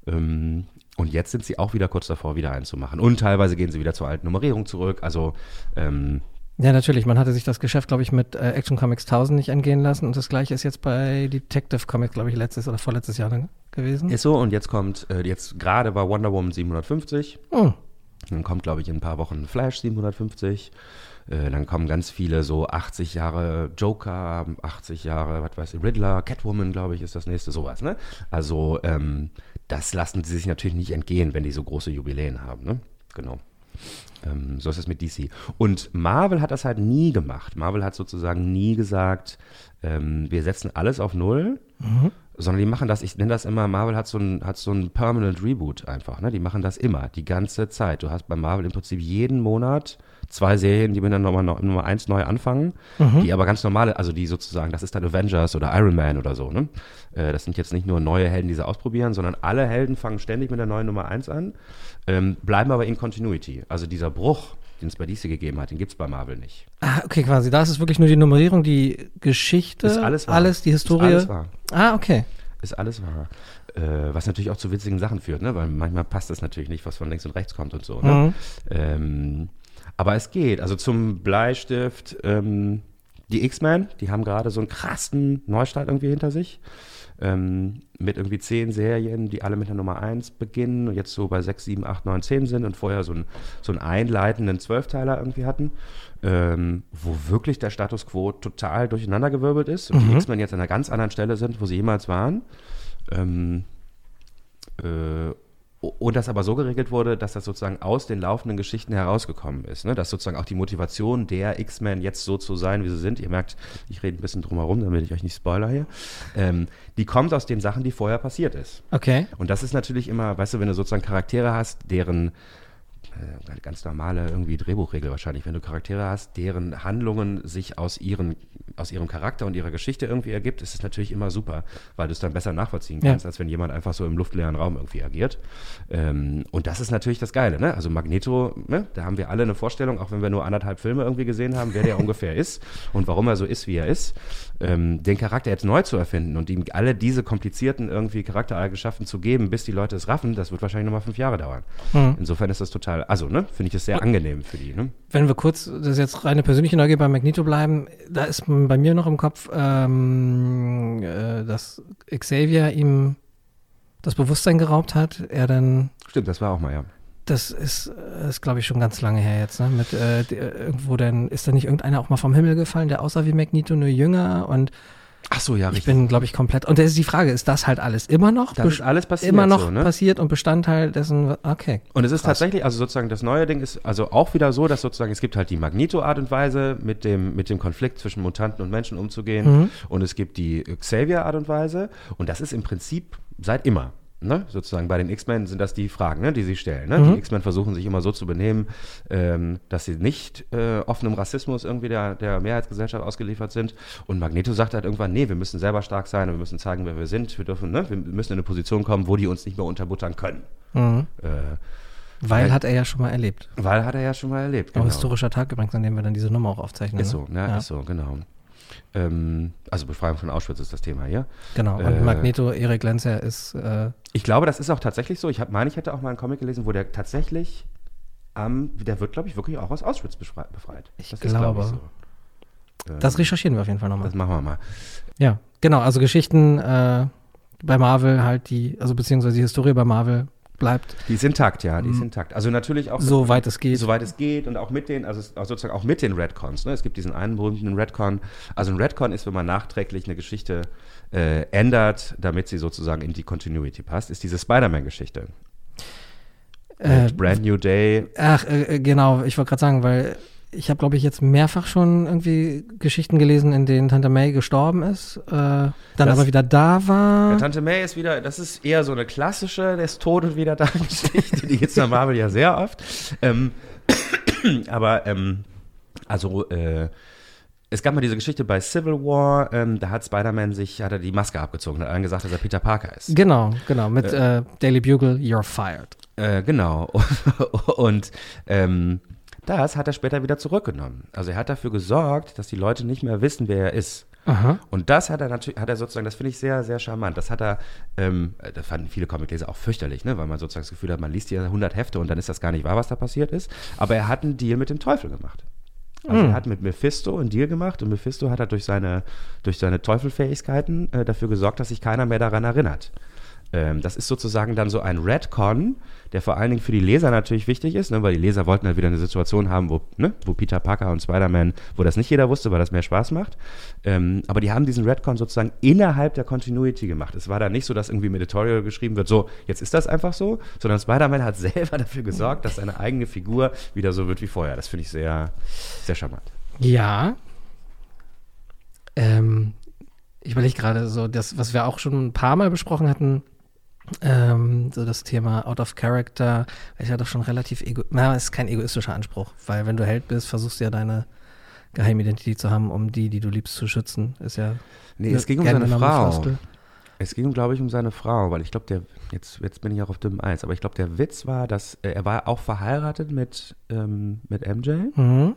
[0.08, 0.65] Ähm,
[0.98, 3.00] und jetzt sind sie auch wieder kurz davor, wieder einzumachen.
[3.00, 5.00] Und teilweise gehen sie wieder zur alten Nummerierung zurück.
[5.01, 5.34] Also
[5.75, 6.22] ähm,
[6.57, 7.05] Ja, natürlich.
[7.05, 10.05] Man hatte sich das Geschäft, glaube ich, mit äh, Action Comics 1000 nicht entgehen lassen.
[10.05, 13.50] Und das gleiche ist jetzt bei Detective Comics, glaube ich, letztes oder vorletztes Jahr dann
[13.72, 14.10] gewesen.
[14.10, 14.38] ist so.
[14.38, 17.39] Und jetzt kommt, äh, jetzt gerade war Wonder Woman 750.
[17.51, 17.74] Hm.
[18.29, 20.72] Dann kommt, glaube ich, in ein paar Wochen Flash 750.
[21.27, 26.22] Äh, dann kommen ganz viele so 80 Jahre Joker, 80 Jahre, was weiß ich, Riddler,
[26.22, 27.81] Catwoman, glaube ich, ist das nächste, sowas.
[27.81, 27.95] Ne?
[28.29, 29.31] Also ähm,
[29.67, 32.63] das lassen sie sich natürlich nicht entgehen, wenn die so große Jubiläen haben.
[32.63, 32.79] Ne?
[33.13, 33.39] Genau.
[34.25, 35.30] Ähm, so ist es mit DC.
[35.58, 37.56] Und Marvel hat das halt nie gemacht.
[37.56, 39.38] Marvel hat sozusagen nie gesagt,
[39.82, 41.60] ähm, wir setzen alles auf Null,
[42.38, 44.89] sondern die machen das, ich nenne das immer, Marvel hat so ein, hat so ein
[44.89, 46.21] Permanent Reboot einfach.
[46.21, 46.32] Ne?
[46.32, 48.02] Die machen das immer, die ganze Zeit.
[48.02, 49.97] Du hast bei Marvel im Prinzip jeden Monat
[50.30, 52.74] zwei Serien, die mit der Nummer, Nummer eins neu anfangen,
[53.21, 56.34] die aber ganz normale, also die sozusagen, das ist dann Avengers oder Iron Man oder
[56.34, 56.50] so.
[56.50, 56.69] Ne?
[57.13, 60.17] Äh, das sind jetzt nicht nur neue Helden, die sie ausprobieren, sondern alle Helden fangen
[60.17, 61.54] ständig mit der neuen Nummer eins an,
[62.08, 63.63] ähm, bleiben aber in Continuity.
[63.70, 66.66] Also dieser Bruch, den es bei DC gegeben hat, den gibt es bei Marvel nicht.
[66.82, 67.50] Ah, okay, quasi.
[67.50, 70.36] Da ist es wirklich nur die Nummerierung, die Geschichte, Ist alles wahr.
[70.36, 71.08] alles, die Historie.
[71.08, 71.46] Ist alles wahr.
[71.72, 72.26] Ah, okay.
[72.62, 73.30] Ist alles wahr.
[73.76, 75.56] Äh, was natürlich auch zu witzigen Sachen führt, ne?
[75.56, 78.02] weil manchmal passt es natürlich nicht, was von links und rechts kommt und so.
[78.02, 78.12] Ne?
[78.12, 78.34] Mhm.
[78.70, 79.50] Ähm,
[79.98, 80.62] aber es geht.
[80.62, 82.82] Also zum Bleistift, ähm,
[83.30, 86.60] die X-Men, die haben gerade so einen krassen Neustart irgendwie hinter sich.
[87.21, 91.28] Ähm, mit irgendwie zehn Serien, die alle mit der Nummer 1 beginnen und jetzt so
[91.28, 93.26] bei 6, 7, 8, 9, 10 sind und vorher so, ein,
[93.62, 95.71] so einen einleitenden Zwölfteiler irgendwie hatten,
[96.23, 100.67] ähm, wo wirklich der Status quo total durcheinandergewirbelt ist und die X-Men jetzt an einer
[100.67, 102.41] ganz anderen Stelle sind, wo sie jemals waren.
[103.12, 103.65] Ähm,
[104.82, 105.32] äh,
[105.84, 109.84] und das aber so geregelt wurde, dass das sozusagen aus den laufenden Geschichten herausgekommen ist.
[109.84, 109.96] Ne?
[109.96, 113.30] Dass sozusagen auch die Motivation der X-Men jetzt so zu sein, wie sie sind, ihr
[113.30, 113.58] merkt,
[113.89, 115.86] ich rede ein bisschen drum herum, damit ich euch nicht spoiler hier,
[116.38, 116.67] ähm,
[116.98, 118.82] die kommt aus den Sachen, die vorher passiert ist.
[118.91, 119.28] Okay.
[119.38, 122.32] Und das ist natürlich immer, weißt du, wenn du sozusagen Charaktere hast, deren
[123.21, 128.36] äh, ganz normale irgendwie Drehbuchregel wahrscheinlich, wenn du Charaktere hast, deren Handlungen sich aus, ihren,
[128.76, 131.63] aus ihrem Charakter und ihrer Geschichte irgendwie ergibt, ist es natürlich immer super,
[131.95, 133.12] weil du es dann besser nachvollziehen Ja.
[133.12, 135.39] kannst, als wenn jemand einfach so im luftleeren Raum irgendwie agiert.
[135.89, 137.73] Ähm, und das ist natürlich das Geile, ne?
[137.73, 138.88] Also Magneto, ne?
[138.93, 141.73] da haben wir alle eine Vorstellung, auch wenn wir nur anderthalb Filme irgendwie gesehen haben,
[141.73, 144.15] wer der ungefähr ist und warum er so ist, wie er ist.
[144.60, 149.19] Ähm, den Charakter jetzt neu zu erfinden und ihm alle diese komplizierten irgendwie Charaktereigenschaften zu
[149.19, 151.63] geben, bis die Leute es raffen, das wird wahrscheinlich nochmal fünf Jahre dauern.
[151.91, 152.15] Mhm.
[152.19, 154.89] Insofern ist das total, also, ne, finde ich es sehr angenehm für die, ne?
[155.10, 158.78] Wenn wir kurz, das ist jetzt reine persönliche Neugier bei Magneto bleiben, da ist bei
[158.78, 163.16] mir noch im Kopf, ähm, äh, dass Xavier ihm
[164.02, 165.24] das Bewusstsein geraubt hat.
[165.30, 166.86] Er dann, Stimmt, das war auch mal, ja.
[167.26, 169.70] das ist, äh, ist glaube ich schon ganz lange her jetzt, ne?
[169.70, 173.26] Mit äh, irgendwo dann ist da nicht irgendeiner auch mal vom Himmel gefallen, der aussah
[173.26, 174.72] wie Magneto, nur jünger und
[175.29, 176.65] Ach so, ja, ich bin, glaube ich, komplett.
[176.65, 178.53] Und da ist die Frage, ist das halt alles immer noch?
[178.53, 179.83] Das ist alles passiert Immer noch so, ne?
[179.83, 181.36] passiert und Bestandteil dessen.
[181.43, 181.81] Okay.
[181.93, 184.81] Und es ist tatsächlich, also sozusagen das neue Ding ist also auch wieder so, dass
[184.81, 188.63] sozusagen es gibt halt die Magneto-Art und Weise, mit dem, mit dem Konflikt zwischen Mutanten
[188.63, 189.69] und Menschen umzugehen.
[189.89, 191.89] Und es gibt die Xavier-Art und Weise.
[192.17, 193.93] Und das ist im Prinzip seit immer.
[194.23, 194.45] Ne?
[194.49, 196.89] Sozusagen bei den X-Men sind das die Fragen, ne, die sie stellen.
[196.89, 196.97] Ne?
[196.99, 197.13] Mhm.
[197.13, 198.67] Die X-Men versuchen sich immer so zu benehmen,
[199.09, 203.75] ähm, dass sie nicht äh, offenem Rassismus irgendwie der, der Mehrheitsgesellschaft ausgeliefert sind.
[204.07, 206.86] Und Magneto sagt halt irgendwann, nee, wir müssen selber stark sein und wir müssen zeigen,
[206.86, 207.38] wer wir sind.
[207.38, 207.89] Wir, dürfen, ne?
[207.89, 210.43] wir müssen in eine Position kommen, wo die uns nicht mehr unterbuttern können.
[210.73, 211.07] Mhm.
[211.21, 211.27] Äh,
[212.21, 212.53] Weil Ja.
[212.53, 213.49] hat er ja schon mal erlebt.
[213.57, 214.69] weil hat er ja schon mal erlebt.
[214.71, 214.86] Auch genau.
[214.86, 217.01] historischer Tag übrigens, an dem wir dann diese Nummer auch aufzeichnen.
[217.01, 217.25] Ist ne?
[217.27, 217.57] so, ne?
[217.57, 218.19] Ist so, genau.
[218.95, 221.25] Ähm, also Befreiung von Auschwitz ist das Thema hier.
[221.56, 221.77] Genau.
[221.79, 225.29] Und Äh, Magneto, Erik Lenzer ist, äh, Ich glaube, das ist auch tatsächlich so.
[225.29, 227.65] Ich hab, meine, ich hätte auch mal einen Comic gelesen, wo der tatsächlich
[228.36, 230.91] am, der wird, glaube ich, wirklich auch aus Auschwitz befrei- befreit.
[230.97, 231.63] Ich das ist, glaub glaube.
[231.63, 231.79] so.
[232.93, 234.06] Ähm, das recherchieren wir auf jeden Fall nochmal.
[234.08, 234.60] das machen wir mal.
[235.17, 235.79] Ja, genau.
[235.79, 237.08] Also Geschichten äh,
[237.63, 240.27] bei Marvel halt die, also beziehungsweise die Historie bei Marvel
[240.63, 242.34] bleibt Die ist intakt, ja, die ist intakt.
[242.34, 243.78] Also natürlich auch so weit es geht.
[243.78, 246.65] soweit es geht und auch mit den, also sozusagen auch mit den Redcons.
[246.65, 246.71] Ne?
[246.71, 248.21] Es gibt diesen einen berühmten Redcon.
[248.56, 250.62] Also ein Redcon ist, wenn man nachträglich eine Geschichte
[251.12, 255.28] äh, ändert, damit sie sozusagen in die Continuity passt, ist diese Spider-Man-Geschichte.
[256.80, 258.08] äh, Brand New Day.
[258.17, 259.23] ach, äh, äh, genau.
[259.23, 260.15] Ich wollte gerade sagen, weil
[260.56, 264.84] ich habe, glaube ich, jetzt mehrfach schon irgendwie Geschichten gelesen, in denen Tante May gestorben
[264.84, 267.32] ist, äh, dann Das- aber wieder da war.
[267.32, 270.36] Ja, Tante May ist wieder, das ist eher so eine klassische, der ist tot und
[270.36, 272.84] wieder da Geschichte, die gibt's bei Marvel ja sehr oft.
[273.22, 273.52] Ähm,
[274.68, 275.44] aber, ähm,
[276.08, 276.89] also, äh,
[277.70, 281.00] es gab mal diese Geschichte bei Civil War, ähm, da hat Spider-Man sich, hat er
[281.00, 283.16] die Maske abgezogen und hat allen gesagt, dass er Peter Parker ist.
[283.16, 283.89] Genau, genau.
[283.89, 285.98] Mit äh, Daily Bugle, You're Fired.
[286.16, 286.92] Äh, genau.
[287.78, 288.12] Und
[288.46, 289.00] ähm,
[289.45, 291.06] das hat er später wieder zurückgenommen.
[291.12, 294.08] Also er hat dafür gesorgt, dass die Leute nicht mehr wissen, wer er ist.
[294.25, 294.60] Aha.
[294.69, 297.17] Und das hat er natürlich, hat er sozusagen, das finde ich sehr, sehr charmant.
[297.17, 297.60] Das hat er,
[297.97, 300.17] ähm, das fanden viele Comicleser auch fürchterlich, ne?
[300.17, 302.39] weil man sozusagen das Gefühl hat, man liest hier 100 Hefte und dann ist das
[302.39, 303.51] gar nicht wahr, was da passiert ist.
[303.77, 305.43] Aber er hat einen Deal mit dem Teufel gemacht.
[306.08, 309.03] Also er hat mit Mephisto einen Deal gemacht und Mephisto hat er durch seine,
[309.43, 312.91] durch seine Teufelfähigkeiten äh, dafür gesorgt, dass sich keiner mehr daran erinnert.
[313.54, 315.76] Ähm, das ist sozusagen dann so ein Redcon,
[316.12, 318.66] der vor allen Dingen für die Leser natürlich wichtig ist, ne, weil die Leser wollten
[318.66, 322.10] halt wieder eine Situation haben, wo, ne, wo Peter Parker und Spider-Man, wo das nicht
[322.10, 323.38] jeder wusste, weil das mehr Spaß macht.
[323.84, 327.13] Ähm, aber die haben diesen Redcon sozusagen innerhalb der Continuity gemacht.
[327.13, 329.86] Es war da nicht so, dass irgendwie im Editorial geschrieben wird, so, jetzt ist das
[329.86, 334.22] einfach so, sondern Spider-Man hat selber dafür gesorgt, dass seine eigene Figur wieder so wird
[334.22, 334.56] wie vorher.
[334.56, 335.32] Das finde ich sehr,
[335.84, 336.32] sehr charmant.
[336.60, 337.16] Ja.
[338.96, 339.54] Ähm,
[340.22, 343.24] ich überlege gerade so, das, was wir auch schon ein paar Mal besprochen hatten,
[344.02, 346.46] ähm, so das Thema Out of Character,
[346.78, 350.08] ist ja doch schon relativ ego, na, ist kein egoistischer Anspruch, weil wenn du Held
[350.08, 351.06] bist, versuchst du ja deine
[351.74, 354.15] Geheimidentität zu haben, um die, die du liebst, zu schützen.
[354.19, 354.56] Ist ja
[354.98, 356.12] Nee, es ging um seine Frau.
[356.12, 356.38] Floskel.
[357.00, 359.82] Es ging, glaube ich, um seine Frau, weil ich glaube, der, jetzt, jetzt bin ich
[359.82, 362.39] auch auf dünnem Eis, aber ich glaube, der Witz war, dass äh, er war auch
[362.39, 365.34] verheiratet mit, ähm, mit MJ Mhm.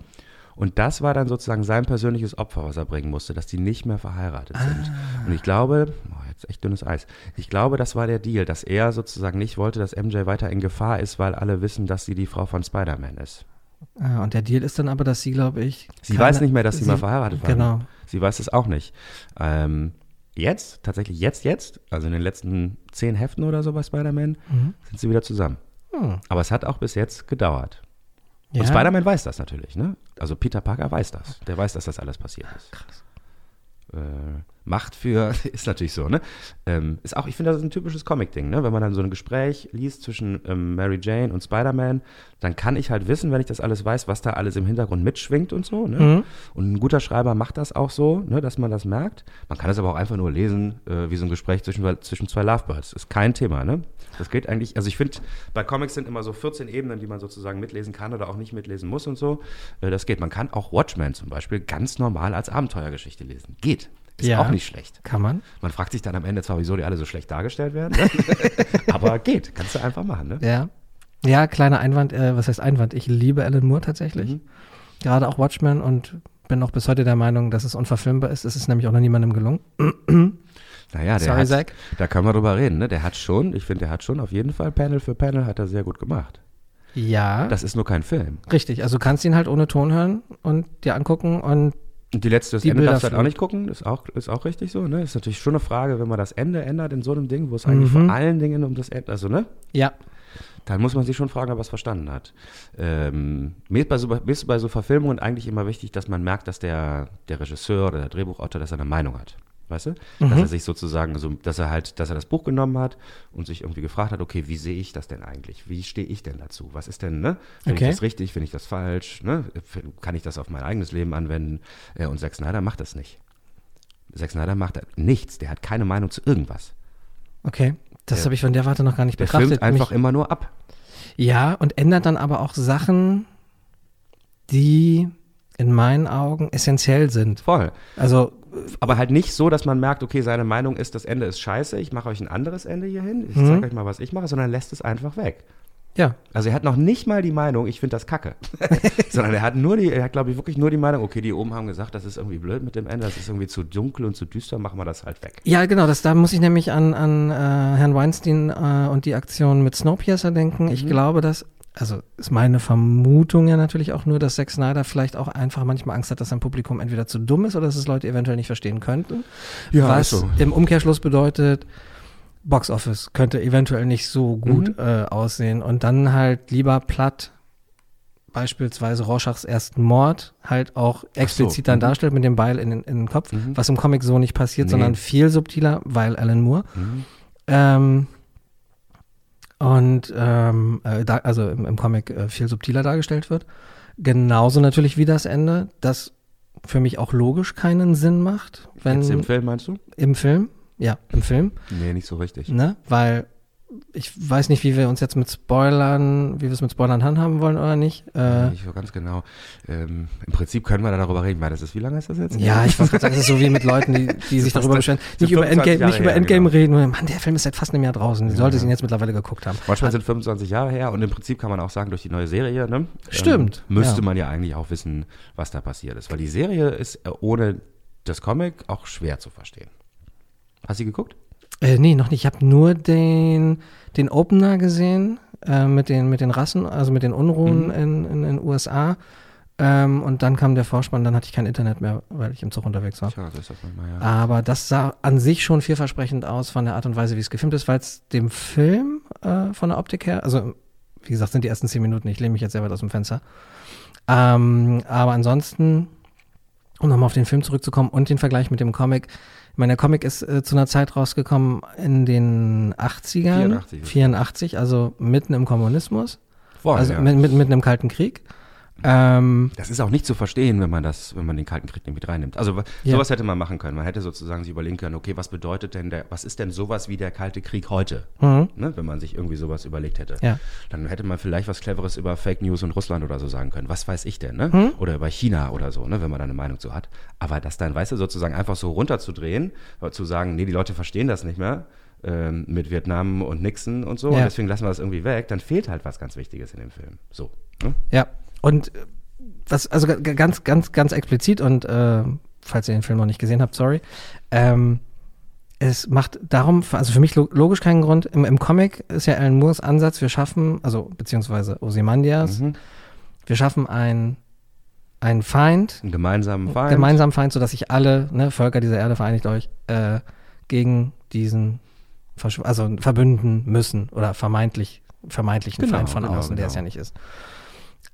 [0.55, 3.87] und das war dann sozusagen sein persönliches Opfer, was er bringen musste, dass die nicht
[3.87, 4.93] mehr verheiratet sind.
[5.27, 8.63] Und ich glaube, oh, jetzt echt dünnes Eis, ich glaube, das war der Deal, dass
[8.63, 12.15] er sozusagen nicht wollte, dass MJ weiter in Gefahr ist, weil alle wissen, dass sie
[12.15, 13.45] die Frau von Spider-Man ist.
[14.01, 15.89] Ah, und der Deal ist dann aber, dass sie, glaube ich.
[16.03, 17.51] Sie keine- weiß nicht mehr, dass sie, mal verheiratet waren.
[17.53, 17.81] Genau.
[18.07, 18.95] Sie weiß es auch nicht.
[19.39, 19.93] Ähm,
[20.35, 24.75] jetzt, tatsächlich jetzt, jetzt, also in den letzten zehn Heften oder so bei Spider-Man, Mhm.
[24.85, 25.59] sind sie wieder zusammen.
[25.93, 26.21] Hm.
[26.29, 27.83] Aber es hat auch bis jetzt gedauert.
[28.53, 28.61] Ja.
[28.63, 29.97] Und Spider-Man weiß das natürlich, ne?
[30.19, 31.41] Also Peter Parker weiß das.
[31.41, 32.73] Der weiß, dass das alles passiert ist.
[32.73, 33.03] Krass.
[33.93, 36.21] Äh, Macht für, ist natürlich so, ne?
[36.67, 38.65] Ähm, ist auch, ich finde, das ist ein typisches Comic-Ding, ne?
[38.65, 42.03] Wenn man dann so ein Gespräch liest zwischen ähm, Mary Jane und Spider-Man,
[42.41, 45.05] dann kann ich halt wissen, wenn ich das alles weiß, was da alles im Hintergrund
[45.05, 45.99] mitschwingt und so, ne?
[45.99, 46.25] Mhm.
[46.55, 49.25] Und ein guter Schreiber macht das auch so, ne, dass man das merkt.
[49.49, 52.27] Man kann es aber auch einfach nur lesen, äh, wie so ein Gespräch zwischen, zwischen
[52.27, 52.93] zwei Lovebirds.
[52.93, 53.83] Ist kein Thema, ne?
[54.19, 55.19] Das geht eigentlich, also ich finde,
[55.55, 58.53] bei Comics sind immer so 14 Ebenen, die man sozusagen mitlesen kann oder auch nicht
[58.53, 59.41] mitlesen muss und so.
[59.81, 60.21] Äh, das geht.
[60.21, 63.57] Man kann auch Watchmen zum Beispiel ganz normal als Abenteuergeschichte lesen.
[63.61, 63.91] Geht.
[64.19, 64.41] Ist Ja.
[64.41, 65.05] auch nicht schlecht.
[65.05, 65.43] Kann man?
[65.61, 68.09] Man fragt sich dann am Ende zwar, wieso die alle so schlecht dargestellt werden, ne?
[68.93, 69.55] aber geht.
[69.55, 70.39] Kannst du einfach machen, ne?
[70.41, 70.69] Ja.
[71.25, 72.95] Ja, kleiner Einwand, äh, was heißt Einwand?
[72.95, 74.31] Ich liebe Alan Moore tatsächlich.
[74.31, 74.41] Mhm.
[75.03, 76.17] Gerade auch Watchmen und
[76.49, 78.45] bin auch bis heute der Meinung, dass es unverfilmbar ist.
[78.45, 79.61] Es ist nämlich auch noch niemandem gelungen.
[80.93, 81.65] Naja, der Sorry, hat, Zach.
[81.99, 82.89] da können wir drüber reden, ne?
[82.89, 85.59] Der hat schon, ich finde, der hat schon auf jeden Fall Panel für Panel hat
[85.59, 86.41] er sehr gut gemacht.
[86.95, 88.39] Ja, Das ist nur kein Film.
[88.51, 88.83] richtig.
[88.83, 91.75] Also du kannst ihn halt ohne Ton hören und dir angucken und
[92.15, 94.29] Und die letzte, das Die Ende darfst du halt auch nicht gucken, ist auch, ist
[94.31, 95.03] auch richtig so, ne?
[95.03, 97.57] Ist natürlich schon eine Frage, wenn man das Ende ändert in so einem Ding, wo
[97.57, 98.07] es eigentlich Mhm.
[98.07, 99.45] vor allen Dingen um das Ende, also, ne?
[99.73, 99.93] ja.
[100.65, 102.35] Dann muss man sich schon fragen, ob er es verstanden hat.
[102.77, 106.25] Ähm, mir, ist bei so, mir ist bei so Verfilmungen eigentlich immer wichtig, dass man
[106.25, 109.37] merkt, dass der, der Regisseur oder der Drehbuchautor, dass er eine Meinung hat.
[109.69, 109.95] Weißt du?
[110.21, 112.97] Dass er sich sozusagen, so, dass er halt, dass er das Buch genommen hat
[113.33, 115.69] und sich irgendwie gefragt hat, okay, wie sehe ich das denn eigentlich?
[115.69, 116.71] Wie stehe ich denn dazu?
[116.73, 117.37] Was ist denn, ne?
[117.65, 117.85] Finde Okay.
[117.89, 118.33] ich das richtig?
[118.33, 119.25] Finde ich das falsch?
[119.25, 119.45] Ne?
[120.01, 121.61] Kann ich das auf mein eigenes Leben anwenden?
[121.97, 123.19] Äh, Und Zack Snyder macht das nicht.
[124.15, 125.39] Zack Snyder macht nichts.
[125.39, 126.73] Der hat keine Meinung zu irgendwas.
[127.43, 127.75] Okay.
[128.07, 129.49] Das Der- habe ich von der Warte noch gar nicht Der betrachtet.
[129.49, 130.53] filmt einfach Mich- immer nur ab.
[131.17, 133.27] Ja, und ändert dann aber auch Sachen,
[134.51, 135.09] die
[135.59, 137.41] in meinen Augen essentiell sind.
[137.41, 137.73] Voll.
[137.97, 138.33] Also,
[138.81, 141.79] Aber halt nicht so, dass man merkt, okay, seine Meinung ist, das Ende ist scheiße,
[141.79, 143.47] ich mache euch ein anderes Ende hier hin, ich Mhm.
[143.49, 145.45] zeige euch mal, was ich mache, sondern lässt es einfach weg.
[145.99, 148.35] ja, Also er hat noch nicht mal die Meinung, ich finde das kacke.
[149.11, 151.33] Sondern er hat nur die, er hat, glaube ich, wirklich nur die Meinung, okay, die
[151.33, 154.05] oben haben gesagt, das ist irgendwie blöd mit dem Ende, das ist irgendwie zu dunkel
[154.05, 155.41] und zu düster, machen wir das halt weg.
[155.45, 159.15] Ja, genau, das, da muss ich nämlich an, an äh, Herrn Weinstein äh, und die
[159.15, 160.69] Aktion mit Snowpiercer denken.
[160.69, 161.47] Ich glaube, dass,
[161.79, 165.95] also ist meine Vermutung ja natürlich auch nur, dass Zack Snyder vielleicht auch einfach manchmal
[165.97, 168.47] Angst hat, dass sein Publikum entweder zu dumm ist oder dass es Leute eventuell nicht
[168.47, 169.25] verstehen könnten.
[169.73, 170.29] Ja, was so.
[170.39, 171.67] im Umkehrschluss bedeutet,
[172.45, 174.75] Box Office könnte eventuell nicht so gut Mhm.
[174.79, 177.33] äh, aussehen und dann halt lieber platt
[178.33, 181.81] beispielsweise Rorschachs ersten Mord halt auch explizit dann mhm.
[181.81, 183.57] darstellt mit dem Beil in, den- in den Kopf, Mhm.
[183.57, 184.73] was im Comic so nicht passiert, Nee.
[184.73, 186.65] sondern viel subtiler, weil Alan Moore.
[186.75, 187.05] Mhm.
[187.47, 188.07] Ähm,
[189.59, 193.47] und ähm, äh, da, also im, im Comic äh, viel subtiler dargestellt wird.
[193.99, 196.13] Genauso natürlich wie das Ende, das
[196.67, 199.77] für mich auch logisch keinen Sinn macht, wenn Jetzt im Film meinst du?
[199.97, 202.49] im Film, ja, im Film, Nee, nicht so richtig.
[202.49, 203.27] ne, weil
[203.93, 207.41] ich weiß nicht, wie wir uns jetzt mit Spoilern, wie wir es mit Spoilern handhaben
[207.41, 208.05] wollen oder nicht.
[208.15, 209.25] Äh, Nicht so ganz genau.
[209.67, 212.19] Ähm, Im Prinzip können wir da darüber reden, weil das ist, wie lange ist das
[212.19, 212.39] jetzt?
[212.39, 214.77] ja, ich wollte gerade sagen, es ist so wie mit Leuten, die, die sich darüber
[214.77, 216.77] beschweren, nicht über 25 Endgame, nicht über her, Endgame genau.
[216.79, 216.91] reden.
[216.91, 218.29] Mann, der Film ist seit fast einem Jahr draußen.
[218.29, 219.59] Du solltest ihn jetzt mittlerweile geguckt haben.
[219.67, 222.29] Manchmal sind 25 Jahre her und im Prinzip kann man auch sagen, durch die neue
[222.29, 222.87] Serie, ne?
[223.11, 224.05] Stimmt, Ähm, müsste ja.
[224.05, 226.11] man ja eigentlich auch wissen, was da passiert ist.
[226.11, 227.61] Weil die Serie ist äh, ohne
[228.05, 229.69] das Comic auch schwer zu verstehen.
[230.69, 231.17] Hast du sie geguckt?
[231.61, 232.21] Äh, nee, noch nicht.
[232.21, 233.59] Ich habe nur den,
[233.97, 237.71] den Opener gesehen äh, mit, den, mit den Rassen, also mit den Unruhen Mhm.
[237.73, 238.97] in, in den USA.
[239.59, 242.51] Ähm, und dann kam der Vorspann, dann hatte ich kein Internet mehr, weil ich im
[242.51, 243.11] Zug unterwegs war.
[243.11, 244.01] Tja, das manchmal, ja.
[244.01, 247.31] Aber das sah an sich schon vielversprechend aus von der Art und Weise, wie es
[247.31, 250.53] gefilmt ist, weil es dem Film äh, von der Optik her, also
[251.03, 252.91] wie gesagt, sind die ersten zehn Minuten, ich lehne mich jetzt sehr weit aus dem
[252.91, 253.23] Fenster.
[254.09, 255.89] Ähm, aber ansonsten,
[256.81, 259.09] um nochmal auf den Film zurückzukommen und den Vergleich mit dem Comic.
[259.53, 263.63] Ich meine, der Comic ist äh, zu einer Zeit rausgekommen in den 80ern.
[263.63, 266.19] 84 ist 84, also mitten im Kommunismus.
[266.61, 267.01] Voll, also ja.
[267.01, 268.23] mit, mit, mitten im Kalten Krieg.
[268.85, 271.87] Ähm, Das ist auch nicht zu verstehen, wenn man das, wenn man den Kalten Krieg
[271.87, 272.37] nicht mit reinnimmt.
[272.37, 272.93] Also Ja.
[272.93, 273.75] sowas hätte man machen können.
[273.77, 276.89] Man hätte sozusagen sich überlegen können, okay, was bedeutet denn der, was ist denn sowas
[276.89, 278.05] wie der Kalte Krieg heute?
[278.21, 278.49] mhm.
[278.57, 280.17] Ne, wenn man sich irgendwie sowas überlegt hätte.
[280.23, 280.39] Ja.
[280.69, 283.69] Dann hätte man vielleicht was Cleveres über Fake News und Russland oder so sagen können.
[283.69, 284.53] Was weiß ich denn, ne?
[284.53, 284.73] Hm?
[284.79, 286.89] Oder über China oder so, ne, wenn man da eine Meinung zu hat.
[287.19, 290.75] Aber das dann, weißt du, sozusagen einfach so runterzudrehen, äh, zu sagen, nee, die Leute
[290.75, 291.67] verstehen das nicht mehr
[292.05, 294.19] ähm, mit Vietnam und Nixon und so, Ja.
[294.19, 296.71] und deswegen lassen wir das irgendwie weg, dann fehlt halt was ganz Wichtiges in dem
[296.71, 296.99] Film.
[297.11, 297.31] So.
[297.63, 297.75] Ne?
[297.91, 298.07] Ja,
[298.47, 298.79] und äh,
[299.49, 302.03] was, also ga- ganz, ganz, ganz explizit und äh,
[302.41, 303.81] falls ihr den Film noch nicht gesehen habt, sorry,
[304.31, 304.81] ähm,
[305.59, 308.07] es macht darum, also für mich lo- logisch keinen Grund.
[308.07, 312.55] Im, Im Comic ist ja Alan Moores Ansatz, wir schaffen, also beziehungsweise Ozymandias, Mhm.
[313.27, 314.17] wir schaffen ein,
[315.01, 316.71] einen Feind, Einen gemeinsamen Feind.
[316.71, 320.01] gemeinsamen Feind, sodass sich alle ne, Völker dieser Erde vereinigt euch äh,
[320.49, 321.61] gegen diesen
[322.17, 326.61] Verschw also verbünden müssen oder vermeintlich vermeintlichen Genau, Feind von genau, außen, der es genau.
[326.63, 326.95] ja nicht ist.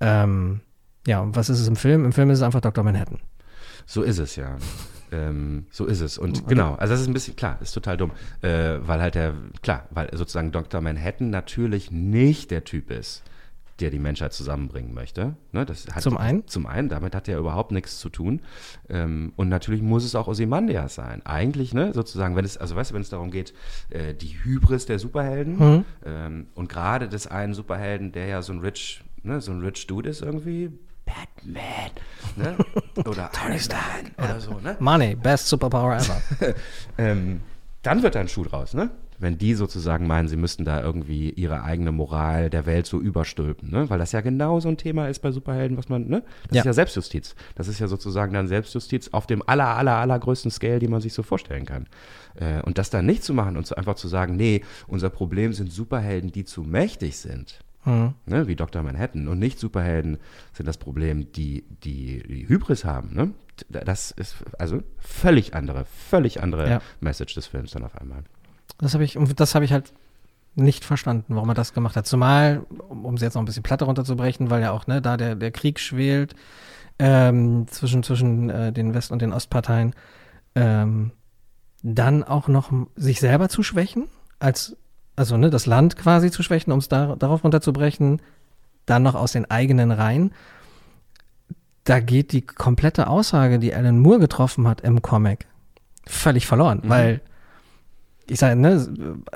[0.01, 0.61] Ähm,
[1.07, 2.05] ja, und was ist es im Film?
[2.05, 2.85] Im Film ist es einfach Dr.
[2.85, 3.19] Manhattan.
[3.87, 4.57] So ist es ja.
[5.11, 6.17] ähm, so ist es.
[6.19, 9.35] Und genau, also das ist ein bisschen, klar, ist total dumm, äh, weil halt der,
[9.63, 10.81] klar, weil sozusagen Dr.
[10.81, 13.23] Manhattan natürlich nicht der Typ ist,
[13.81, 15.35] der die Menschheit zusammenbringen möchte.
[15.51, 16.47] Ne, das hat, Zum einen?
[16.47, 18.41] Zum einen, damit hat er überhaupt nichts zu tun.
[18.89, 21.21] Ähm, und natürlich muss es auch Ozymandias sein.
[21.27, 23.53] Eigentlich, ne, sozusagen, wenn es, also weißt du, wenn es darum geht,
[23.91, 25.85] äh, die Hybris der Superhelden Mhm.
[26.07, 29.87] ähm, und gerade des einen Superhelden, der ja so ein rich, ne, so ein rich
[29.87, 30.71] Dude ist irgendwie,
[31.05, 31.91] Batman,
[32.37, 32.57] ne?
[33.09, 34.77] Oder Tony Stark oder so, ne?
[34.79, 36.21] Money, best superpower ever.
[36.99, 37.41] ähm,
[37.83, 38.91] dann wird da ein Schuh draus, ne?
[39.19, 43.71] Wenn die sozusagen meinen, sie müssten da irgendwie ihre eigene Moral der Welt so überstülpen,
[43.71, 43.91] ne?
[43.91, 46.23] Weil das ja genau so ein Thema ist bei Superhelden, was man, ne?
[46.49, 46.61] Das Ja.
[46.63, 47.35] ist ja Selbstjustiz.
[47.57, 51.13] Das ist ja sozusagen dann Selbstjustiz auf dem aller, aller, allergrößten Scale, die man sich
[51.15, 51.87] so vorstellen kann.
[52.37, 55.53] Äh, und das dann nicht zu machen und zu, einfach zu sagen, nee, unser Problem
[55.53, 57.61] sind Superhelden, die zu mächtig sind.
[57.85, 58.15] Mhm.
[58.27, 58.83] Ne, wie Dr.
[58.83, 59.29] Manhattan.
[59.29, 60.19] Und nicht Superhelden
[60.53, 63.15] sind das Problem, die die, die Hybris haben.
[63.15, 63.31] Ne?
[63.69, 66.81] Das ist also völlig andere, völlig andere Ja.
[67.01, 68.23] Message des Films dann auf einmal.
[68.79, 69.93] Das habe ich, das habe ich halt
[70.55, 72.07] nicht verstanden, warum er das gemacht hat.
[72.07, 75.35] Zumal, um es jetzt noch ein bisschen platter runterzubrechen, weil ja auch ne, da der,
[75.35, 76.35] der Krieg schwelt
[76.99, 79.95] ähm, zwischen, zwischen äh, den West- und den Ostparteien,
[80.55, 81.13] ähm,
[81.83, 84.77] dann auch noch sich selber zu schwächen, als,
[85.17, 88.21] also ne, das Land quasi zu schwächen, um es da, darauf runterzubrechen,
[88.87, 90.33] dann noch aus den eigenen Reihen.
[91.85, 95.47] Da geht die komplette Aussage, die Alan Moore getroffen hat im Comic,
[96.07, 96.89] völlig verloren, Mhm.
[96.89, 97.21] weil
[98.29, 98.87] ich sage, ne,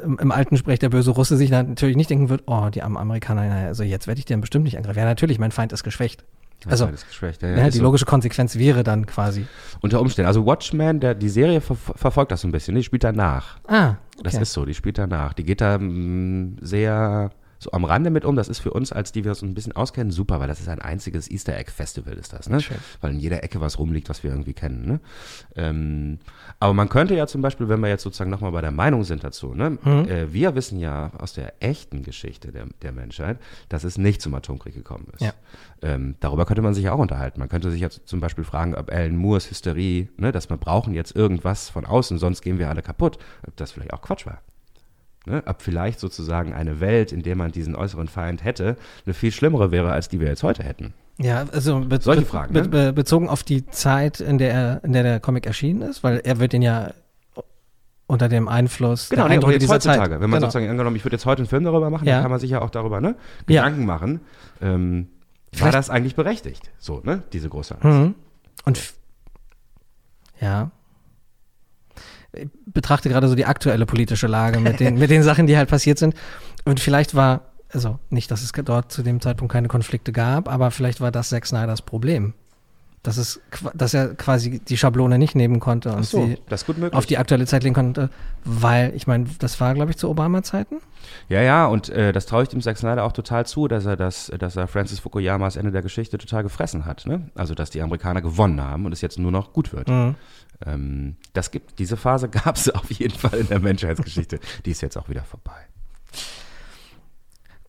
[0.02, 2.96] im, im alten Sprech der böse Russe sich natürlich nicht denken wird, oh, die armen
[2.96, 5.00] Amerikaner, also jetzt werde ich den bestimmt nicht angreifen.
[5.00, 6.24] Ja, natürlich, mein Feind ist geschwächt.
[6.64, 9.46] Also, ja, ja, ja, die ist logische Konsequenz wäre dann quasi.
[9.70, 9.78] so.
[9.82, 10.26] Unter Umständen.
[10.26, 12.74] Also Watchmen, der, die Serie ver verfolgt das so ein bisschen.
[12.74, 13.58] Die spielt danach.
[13.66, 14.22] Ah, okay.
[14.24, 15.34] Das ist so, die spielt danach.
[15.34, 18.36] Die geht da mm, sehr so am Rande mit um.
[18.36, 20.68] Das ist für uns, als die wir uns ein bisschen auskennen, super, weil das ist
[20.68, 22.60] ein einziges Easter Egg Festival, ist das, ne?
[22.60, 22.78] Schön.
[23.00, 25.00] Weil in jeder Ecke was rumliegt, was wir irgendwie kennen, ne?
[25.54, 26.18] Ähm,
[26.60, 29.24] aber man könnte ja zum Beispiel, wenn wir jetzt sozusagen nochmal bei der Meinung sind
[29.24, 29.78] dazu, ne?
[29.82, 30.08] Mhm.
[30.08, 33.38] Äh, wir wissen ja aus der echten Geschichte der, der Menschheit,
[33.68, 35.22] dass es nicht zum Atomkrieg gekommen ist.
[35.22, 35.32] Ja.
[35.82, 37.40] Ähm, darüber könnte man sich ja auch unterhalten.
[37.40, 40.94] Man könnte sich jetzt zum Beispiel fragen, ob Alan Moores Hysterie, ne, dass wir brauchen
[40.94, 44.40] jetzt irgendwas von außen, sonst gehen wir alle kaputt, ob das vielleicht auch Quatsch war.
[45.26, 45.42] Ne?
[45.46, 49.70] Ob vielleicht sozusagen eine Welt, in der man diesen äußeren Feind hätte, eine viel schlimmere
[49.72, 50.94] wäre, als die wir jetzt heute hätten.
[51.18, 52.68] Ja, also be Solche Fragen, be ne?
[52.68, 56.20] be bezogen auf die Zeit, in der, er, in der der Comic erschienen ist, weil
[56.24, 56.92] er wird den ja
[58.06, 60.00] unter dem Einfluss Genau, der nee, Eindrücke jetzt dieser heutzutage.
[60.02, 60.10] Zeit.
[60.20, 60.46] Wenn man genau.
[60.46, 62.14] sozusagen angenommen, ich würde jetzt heute einen Film darüber machen, Ja.
[62.14, 63.16] dann kann man sich ja auch darüber ne,
[63.48, 63.64] Ja.
[63.64, 64.20] Gedanken machen.
[64.62, 65.08] Ähm,
[65.58, 66.70] war das eigentlich berechtigt?
[66.78, 67.22] So, ne?
[67.32, 67.84] Diese große Angst.
[67.98, 68.14] Mhm.
[68.64, 68.94] Und
[70.40, 70.70] ja.
[72.36, 75.68] Ich betrachte gerade so die aktuelle politische Lage mit den, mit den Sachen, die halt
[75.68, 76.14] passiert sind.
[76.64, 80.70] Und vielleicht war, also nicht, dass es dort zu dem Zeitpunkt keine Konflikte gab, aber
[80.70, 82.34] vielleicht war das Zack Snyders Problem.
[83.06, 83.40] Dass, es,
[83.72, 86.38] dass er quasi die Schablone nicht nehmen konnte und so, sie
[86.90, 88.10] auf die aktuelle Zeit legen konnte,
[88.44, 90.78] weil, ich meine, das war, glaube ich, zu Obama-Zeiten.
[91.28, 93.96] Ja, ja, und äh, das traue ich dem Zack Snyder auch total zu, dass er
[93.96, 97.06] das, dass er Francis Fukuyamas Ende der Geschichte total gefressen hat.
[97.06, 97.30] Ne?
[97.36, 99.88] Also, dass die Amerikaner gewonnen haben und es jetzt nur noch gut wird.
[100.66, 104.40] Ähm, das gibt, diese Phase gab es auf jeden Fall in der Menschheitsgeschichte.
[104.64, 105.66] Die ist jetzt auch wieder vorbei.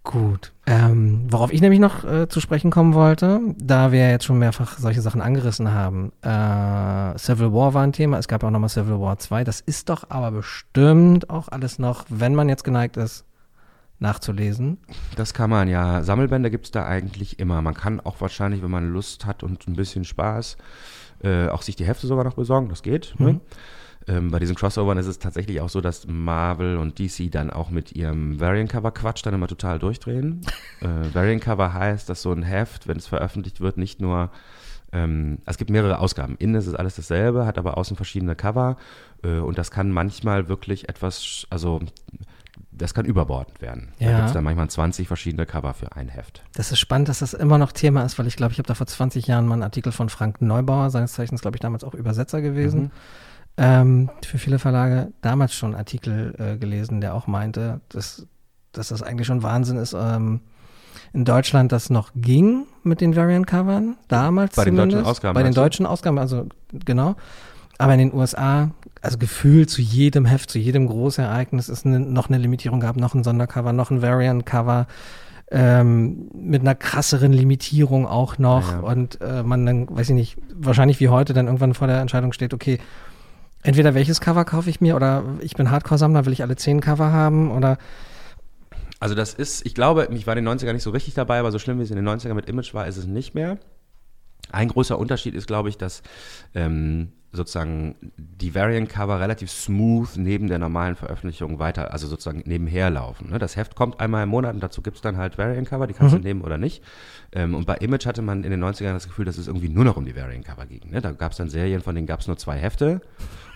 [0.08, 0.54] Gut.
[0.66, 4.78] Ähm, worauf ich nämlich noch äh, zu sprechen kommen wollte, da wir jetzt schon mehrfach
[4.78, 6.14] solche Sachen angerissen haben.
[6.22, 9.44] Äh, Civil War war ein Thema, es gab auch nochmal Civil War 2.
[9.44, 13.26] Das ist doch aber bestimmt auch alles noch, wenn man jetzt geneigt ist,
[14.00, 14.78] nachzulesen.
[15.18, 16.02] Das kann man ja.
[16.04, 17.62] Sammelbände gibt es da eigentlich immer.
[17.62, 20.56] Man kann auch wahrscheinlich, wenn man Lust hat und ein bisschen Spaß,
[21.22, 22.70] äh, auch sich die Hefte sogar noch besorgen.
[22.70, 23.14] Das geht.
[23.18, 23.42] Ne?
[24.08, 27.70] Ähm, bei diesen Crossovern ist es tatsächlich auch so, dass Marvel und DC dann auch
[27.70, 30.42] mit ihrem Variant-Cover-Quatsch dann immer total durchdrehen.
[30.82, 34.32] äh, Variant-Cover heißt, dass so ein Heft, wenn es veröffentlicht wird, nicht nur
[34.94, 36.38] ähm, es gibt mehrere Ausgaben.
[36.40, 38.78] Innen ist es alles dasselbe, hat aber außen verschiedene Cover
[39.24, 41.82] äh, und das kann manchmal wirklich etwas, also
[42.72, 43.90] das kann überbordend werden.
[44.00, 44.16] Da Ja.
[44.18, 46.44] gibt es dann manchmal 20 verschiedene Cover für ein Heft.
[46.54, 48.76] Das ist spannend, dass das immer noch Thema ist, weil ich glaube, ich habe da
[48.76, 51.94] vor 20 Jahren mal einen Artikel von Frank Neubauer, seines Zeichens, glaube ich, damals auch
[51.94, 52.92] Übersetzer gewesen,
[53.58, 58.28] ähm, für viele Verlage, damals schon Artikel äh, gelesen, der auch meinte, dass,
[58.72, 60.42] dass das eigentlich schon Wahnsinn ist, ähm,
[61.14, 65.10] in Deutschland das noch ging mit den Variant-Covern, damals Bei den deutschen zumindest.
[65.10, 65.62] Ausgaben, Bei den du?
[65.62, 66.46] deutschen Ausgaben, also
[66.86, 67.16] genau.
[67.80, 72.30] Aber in den USA, also gefühlt zu jedem Heft, zu jedem Großereignis ist ne, noch
[72.30, 74.88] eine Limitierung gab, noch ein Sondercover, noch ein Variant-Cover
[75.50, 78.80] ähm, mit einer krasseren Limitierung auch noch Ja, ja.
[78.82, 82.34] und äh, man dann, weiß ich nicht, wahrscheinlich wie heute dann irgendwann vor der Entscheidung
[82.34, 82.80] steht, okay,
[83.64, 87.12] entweder welches Cover kaufe ich mir oder ich bin Hardcore-Sammler, will ich alle zehn Cover
[87.12, 87.78] haben oder
[89.00, 91.52] Also das ist, ich glaube, ich war in den 90er nicht so richtig dabei, aber
[91.52, 93.58] so schlimm wie es in den 90er mit Image war, ist es nicht mehr.
[94.52, 96.04] Ein großer Unterschied ist, glaube ich, dass
[96.56, 103.30] ähm, sozusagen die Variant-Cover relativ smooth neben der normalen Veröffentlichung weiter, also sozusagen nebenher laufen.
[103.30, 103.40] Ne?
[103.40, 106.16] Das Heft kommt einmal im Monat und dazu gibt es dann halt Variant-Cover, die kannst
[106.16, 106.84] du nehmen oder nicht.
[107.34, 109.84] Ähm, und bei Image hatte man in den 90ern das Gefühl, dass es irgendwie nur
[109.84, 110.90] noch um die Variant-Cover ging.
[110.90, 111.02] Ne?
[111.02, 113.02] Da gab es dann Serien, von denen gab es nur zwei Hefte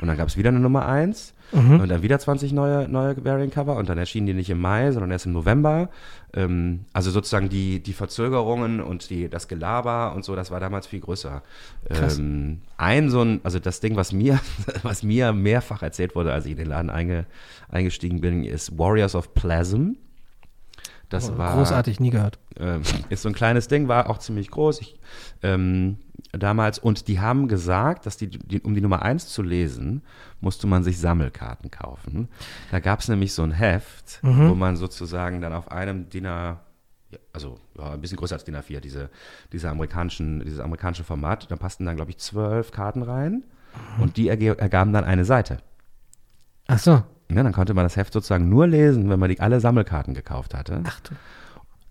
[0.02, 3.76] und dann gab es wieder eine Nummer eins und dann wieder 20 neue, neue Variant-Cover
[3.76, 5.90] und dann erschienen die nicht im Mai, sondern erst im November.
[6.34, 10.88] Ähm, also sozusagen die, die Verzögerungen und die, das Gelaber und so, das war damals
[10.88, 11.42] viel größer.
[11.90, 14.40] Ähm, ein so ein, also das Ding, was mir,
[14.84, 17.26] was mir mehrfach erzählt wurde, als ich in den Laden einge,
[17.70, 19.96] eingestiegen bin, ist Warriors of Plasm.
[21.10, 22.40] Das war großartig, nie gehört.
[22.58, 24.80] ähm, ist so ein kleines Ding, war auch ziemlich groß.
[24.80, 24.98] Ich,
[25.44, 25.98] ähm,
[26.32, 30.02] damals, und die haben gesagt, dass die, die, um die Nummer 1 zu lesen,
[30.40, 32.30] musste man sich Sammelkarten kaufen.
[32.72, 36.60] Da gab es nämlich so ein Heft, wo man sozusagen dann auf einem DIN A,
[37.34, 39.10] also ja, ein bisschen größer als DIN A4, diese,
[39.52, 43.44] diese amerikanischen, dieses amerikanische Format, da passten dann, glaube ich, zwölf Karten rein
[44.00, 45.60] und die ergaben dann eine Seite.
[46.68, 47.04] Ach so.
[47.30, 50.54] Ja, dann konnte man das Heft sozusagen nur lesen, wenn man die, alle Sammelkarten gekauft
[50.54, 50.82] hatte.
[50.86, 51.16] Ach du.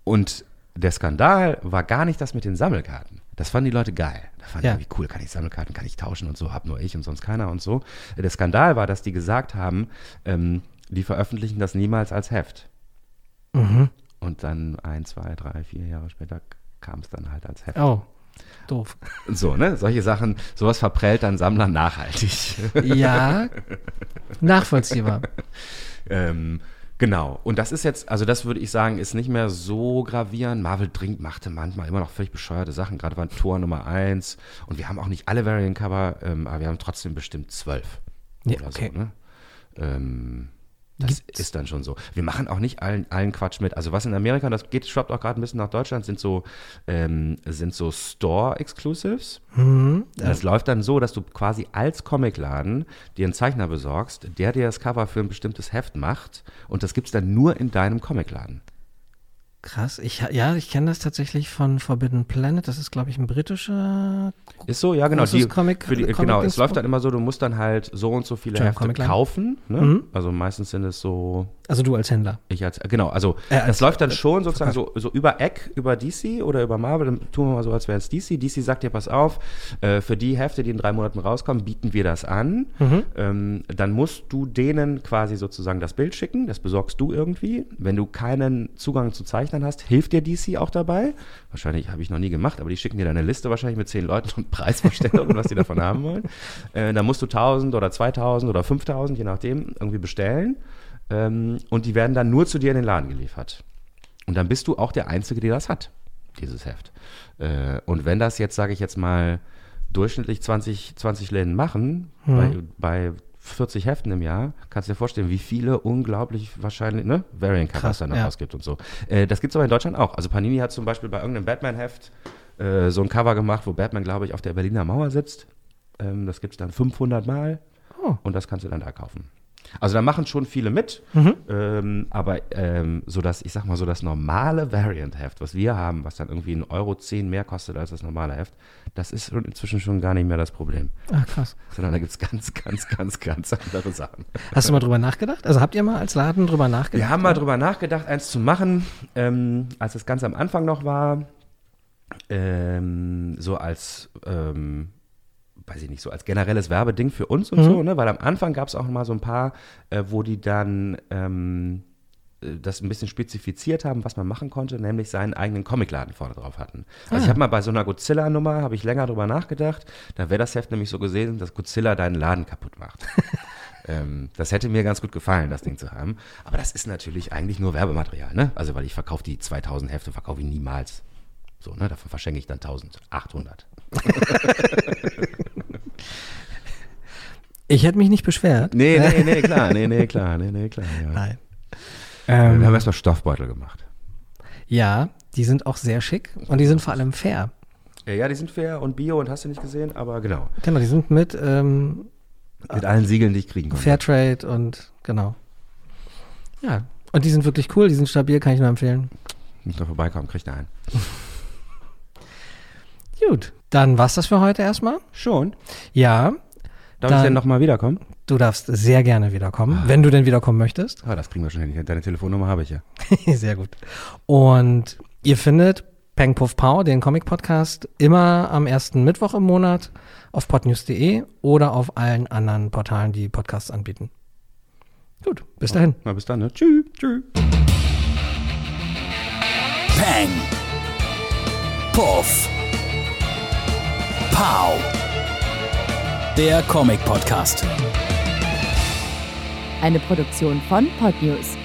[0.04, 0.44] Und
[0.76, 3.19] der Skandal war gar nicht das mit den Sammelkarten.
[3.40, 4.20] Das fanden die Leute geil.
[4.38, 4.72] Da fanden Ja.
[4.74, 7.02] die irgendwie cool, kann ich Sammelkarten, kann ich tauschen und so, hab nur ich und
[7.02, 7.82] sonst keiner und so.
[8.16, 9.88] Der Skandal war, dass die gesagt haben,
[10.24, 12.68] ähm, die veröffentlichen das niemals als Heft.
[13.52, 13.88] Mhm.
[14.18, 16.42] Und dann ein, zwei, drei, vier Jahre später
[16.80, 17.78] kam es dann halt als Heft.
[17.78, 18.02] Oh,
[18.68, 18.96] Doof.
[19.28, 19.76] So, ne?
[19.76, 22.56] Solche Sachen, sowas verprellt dann Sammler nachhaltig.
[22.84, 23.48] Ja,
[24.40, 25.22] nachvollziehbar.
[26.08, 26.60] ähm,
[27.00, 27.40] genau.
[27.42, 30.62] Und das ist jetzt, also das würde ich sagen, ist nicht mehr so gravierend.
[30.62, 34.36] Marvel Drink machte manchmal immer noch völlig bescheuerte Sachen, gerade war Tor Nummer 1.
[34.66, 38.00] Und wir haben auch nicht alle Variant-Cover, ähm, aber wir haben trotzdem bestimmt zwölf.
[38.44, 38.90] Ja, oder okay.
[38.92, 39.10] so, ne?
[39.76, 40.48] ähm,
[41.08, 41.96] das Gibt's- ist dann schon so.
[42.14, 43.76] Wir machen auch nicht allen, allen Quatsch mit.
[43.76, 46.44] Also was in Amerika, das geht, schwappt auch gerade ein bisschen nach Deutschland, sind so,
[46.86, 49.40] ähm, sind so Store-Exclusives.
[49.56, 50.04] Mhm.
[50.16, 52.84] Das läuft dann so, dass du quasi als Comicladen
[53.16, 56.94] dir einen Zeichner besorgst, der dir das Cover für ein bestimmtes Heft macht und das
[56.94, 58.60] gibt's dann nur in deinem Comicladen.
[59.62, 59.98] Krass.
[59.98, 62.66] Ich, ja, ich kenne das tatsächlich von Forbidden Planet.
[62.66, 64.32] Das ist, glaube ich, ein britischer.
[64.66, 65.26] Ist so, ja genau.
[65.26, 68.10] Die, Comic- die, Comic- genau, es läuft dann immer so, du musst dann halt so
[68.10, 69.58] und so viele Entschuldigung, Hefte kaufen.
[69.68, 69.80] Ne?
[69.82, 70.04] Mhm.
[70.14, 72.38] Also meistens sind es so Also du als Händler.
[72.48, 75.70] Ich als, genau, also Äh, als- das läuft dann schon sozusagen so, so über Eck,
[75.74, 78.38] über DC oder über Marvel, dann tun wir mal so, als wäre es DC.
[78.40, 79.38] DC sagt dir, pass auf,
[79.82, 82.66] äh, für die Hefte, die in drei Monaten rauskommen, bieten wir das an.
[82.78, 83.02] Mhm.
[83.14, 87.66] Ähm, dann musst du denen quasi sozusagen das Bild schicken, das besorgst du irgendwie.
[87.78, 91.14] Wenn du keinen Zugang zu Zeichnern hast, hilft dir DC auch dabei.
[91.50, 93.88] Wahrscheinlich habe ich noch nie gemacht, aber die schicken dir dann eine Liste wahrscheinlich mit
[93.88, 96.24] zehn Leuten und Preisvorstellungen, was die davon haben wollen.
[96.72, 100.56] Äh, dann musst du 1000 oder 2000 oder 5000, je nachdem, irgendwie bestellen.
[101.10, 103.64] Ähm, und die werden dann nur zu dir in den Laden geliefert.
[104.26, 105.90] Und dann bist du auch der Einzige, der das hat,
[106.40, 106.92] dieses Heft.
[107.38, 109.40] Äh, und wenn das jetzt, sage ich jetzt mal,
[109.92, 115.30] durchschnittlich 20, 20 Läden machen, bei, bei 40 Heften im Jahr, kannst du dir vorstellen,
[115.30, 118.24] wie viele unglaublich wahrscheinlich, ne, Variant Covers dann noch ja.
[118.26, 118.76] rausgibt und so.
[119.08, 120.14] Äh, das gibt es aber in Deutschland auch.
[120.14, 122.12] Also Panini hat zum Beispiel bei irgendeinem Batman-Heft
[122.58, 125.46] äh, so ein Cover gemacht, wo Batman, glaube ich, auf der Berliner Mauer sitzt.
[125.98, 127.60] Ähm, das gibt es dann 500 Mal
[128.02, 128.16] Oh.
[128.22, 129.28] und das kannst du dann da kaufen.
[129.78, 131.34] Also da machen schon viele mit, Mhm.
[131.48, 136.04] ähm, aber ähm, so das, ich sag mal so das normale Variant-Heft, was wir haben,
[136.04, 138.52] was dann irgendwie ein Euro 10 mehr kostet als das normale Heft,
[138.94, 140.90] das ist inzwischen schon gar nicht mehr das Problem.
[141.12, 141.56] Ah, krass.
[141.70, 144.24] Sondern da gibt es ganz, ganz, ganz, ganz andere Sachen.
[144.54, 145.46] Hast du mal drüber nachgedacht?
[145.46, 147.06] Also habt ihr mal als Laden drüber nachgedacht?
[147.06, 150.84] Wir haben mal drüber nachgedacht, eins zu machen, ähm, als es ganz am Anfang noch
[150.84, 151.26] war,
[152.28, 154.88] ähm, so als, ähm,
[155.70, 157.64] weiß ich nicht, so als generelles Werbeding für uns und Mhm.
[157.64, 157.96] so, ne?
[157.96, 159.52] weil am Anfang gab es auch mal so ein paar,
[159.90, 161.84] äh, wo die dann ähm,
[162.42, 166.34] äh, das ein bisschen spezifiziert haben, was man machen konnte, nämlich seinen eigenen Comicladen vorne
[166.34, 166.84] drauf hatten.
[167.04, 167.18] Also Ah.
[167.24, 169.84] ich habe mal bei so einer Godzilla-Nummer, habe ich länger drüber nachgedacht,
[170.16, 173.06] da wäre das Heft nämlich so gesehen, dass Godzilla deinen Laden kaputt macht.
[173.88, 176.18] Ähm, das hätte mir ganz gut gefallen, das Ding zu haben.
[176.44, 178.52] Aber das ist natürlich eigentlich nur Werbematerial, ne?
[178.54, 181.02] Also, weil ich verkaufe die 2000 Hefte, verkaufe ich niemals.
[181.60, 181.88] So, ne?
[181.88, 183.66] Davon verschenke ich dann 1800.
[187.70, 188.74] Ich hätte mich nicht beschwert.
[188.74, 190.86] Nee, nee, nee, klar, nee, nee, klar, nee, nee, klar.
[191.02, 191.08] Ja.
[191.10, 191.38] Nein.
[192.26, 193.84] Wir Ähm, haben erstmal Stoffbeutel gemacht.
[194.66, 197.50] ja, die sind auch sehr schick und die sind vor allem fair.
[198.06, 200.48] Ja, ja, die sind fair und bio und hast du nicht gesehen, aber genau.
[200.62, 202.06] Genau, die sind mit ähm,
[202.72, 203.82] Mit allen Siegeln, die ich kriegen konnte.
[203.84, 205.34] Fairtrade und genau.
[206.62, 209.08] Ja, und die sind wirklich cool, die sind stabil, kann ich nur empfehlen.
[209.64, 210.66] Muss da vorbeikommen, kriegt er einen.
[213.28, 214.98] Gut, dann war's das für heute erstmal.
[215.12, 215.54] Schon.
[215.92, 216.32] Ja,
[217.00, 217.98] Darf Dann- ich denn nochmal wiederkommen?
[218.26, 221.02] du darfst sehr gerne wiederkommen, wenn du denn wiederkommen möchtest.
[221.06, 221.84] Ah, das kriegen wir schon hin.
[221.84, 222.82] Deine Telefonnummer habe ich ja.
[223.34, 223.70] Sehr gut.
[224.26, 225.82] Und ihr findet
[226.14, 229.90] Peng Puff Pow, den Comic-Podcast, immer am ersten Mittwoch im Monat
[230.30, 234.10] auf podnews.de oder auf allen anderen Portalen, die Podcasts anbieten.
[235.24, 235.94] Gut, bis dahin.
[236.04, 236.52] Na, bis dann, ne?
[236.52, 236.84] Tschüss.
[236.98, 237.22] Tschüss.
[239.98, 240.28] Peng.
[241.92, 242.48] Puff.
[244.32, 245.09] Pow.
[246.40, 247.66] Der Comic Podcast.
[249.82, 251.59] Eine Produktion von Podnews.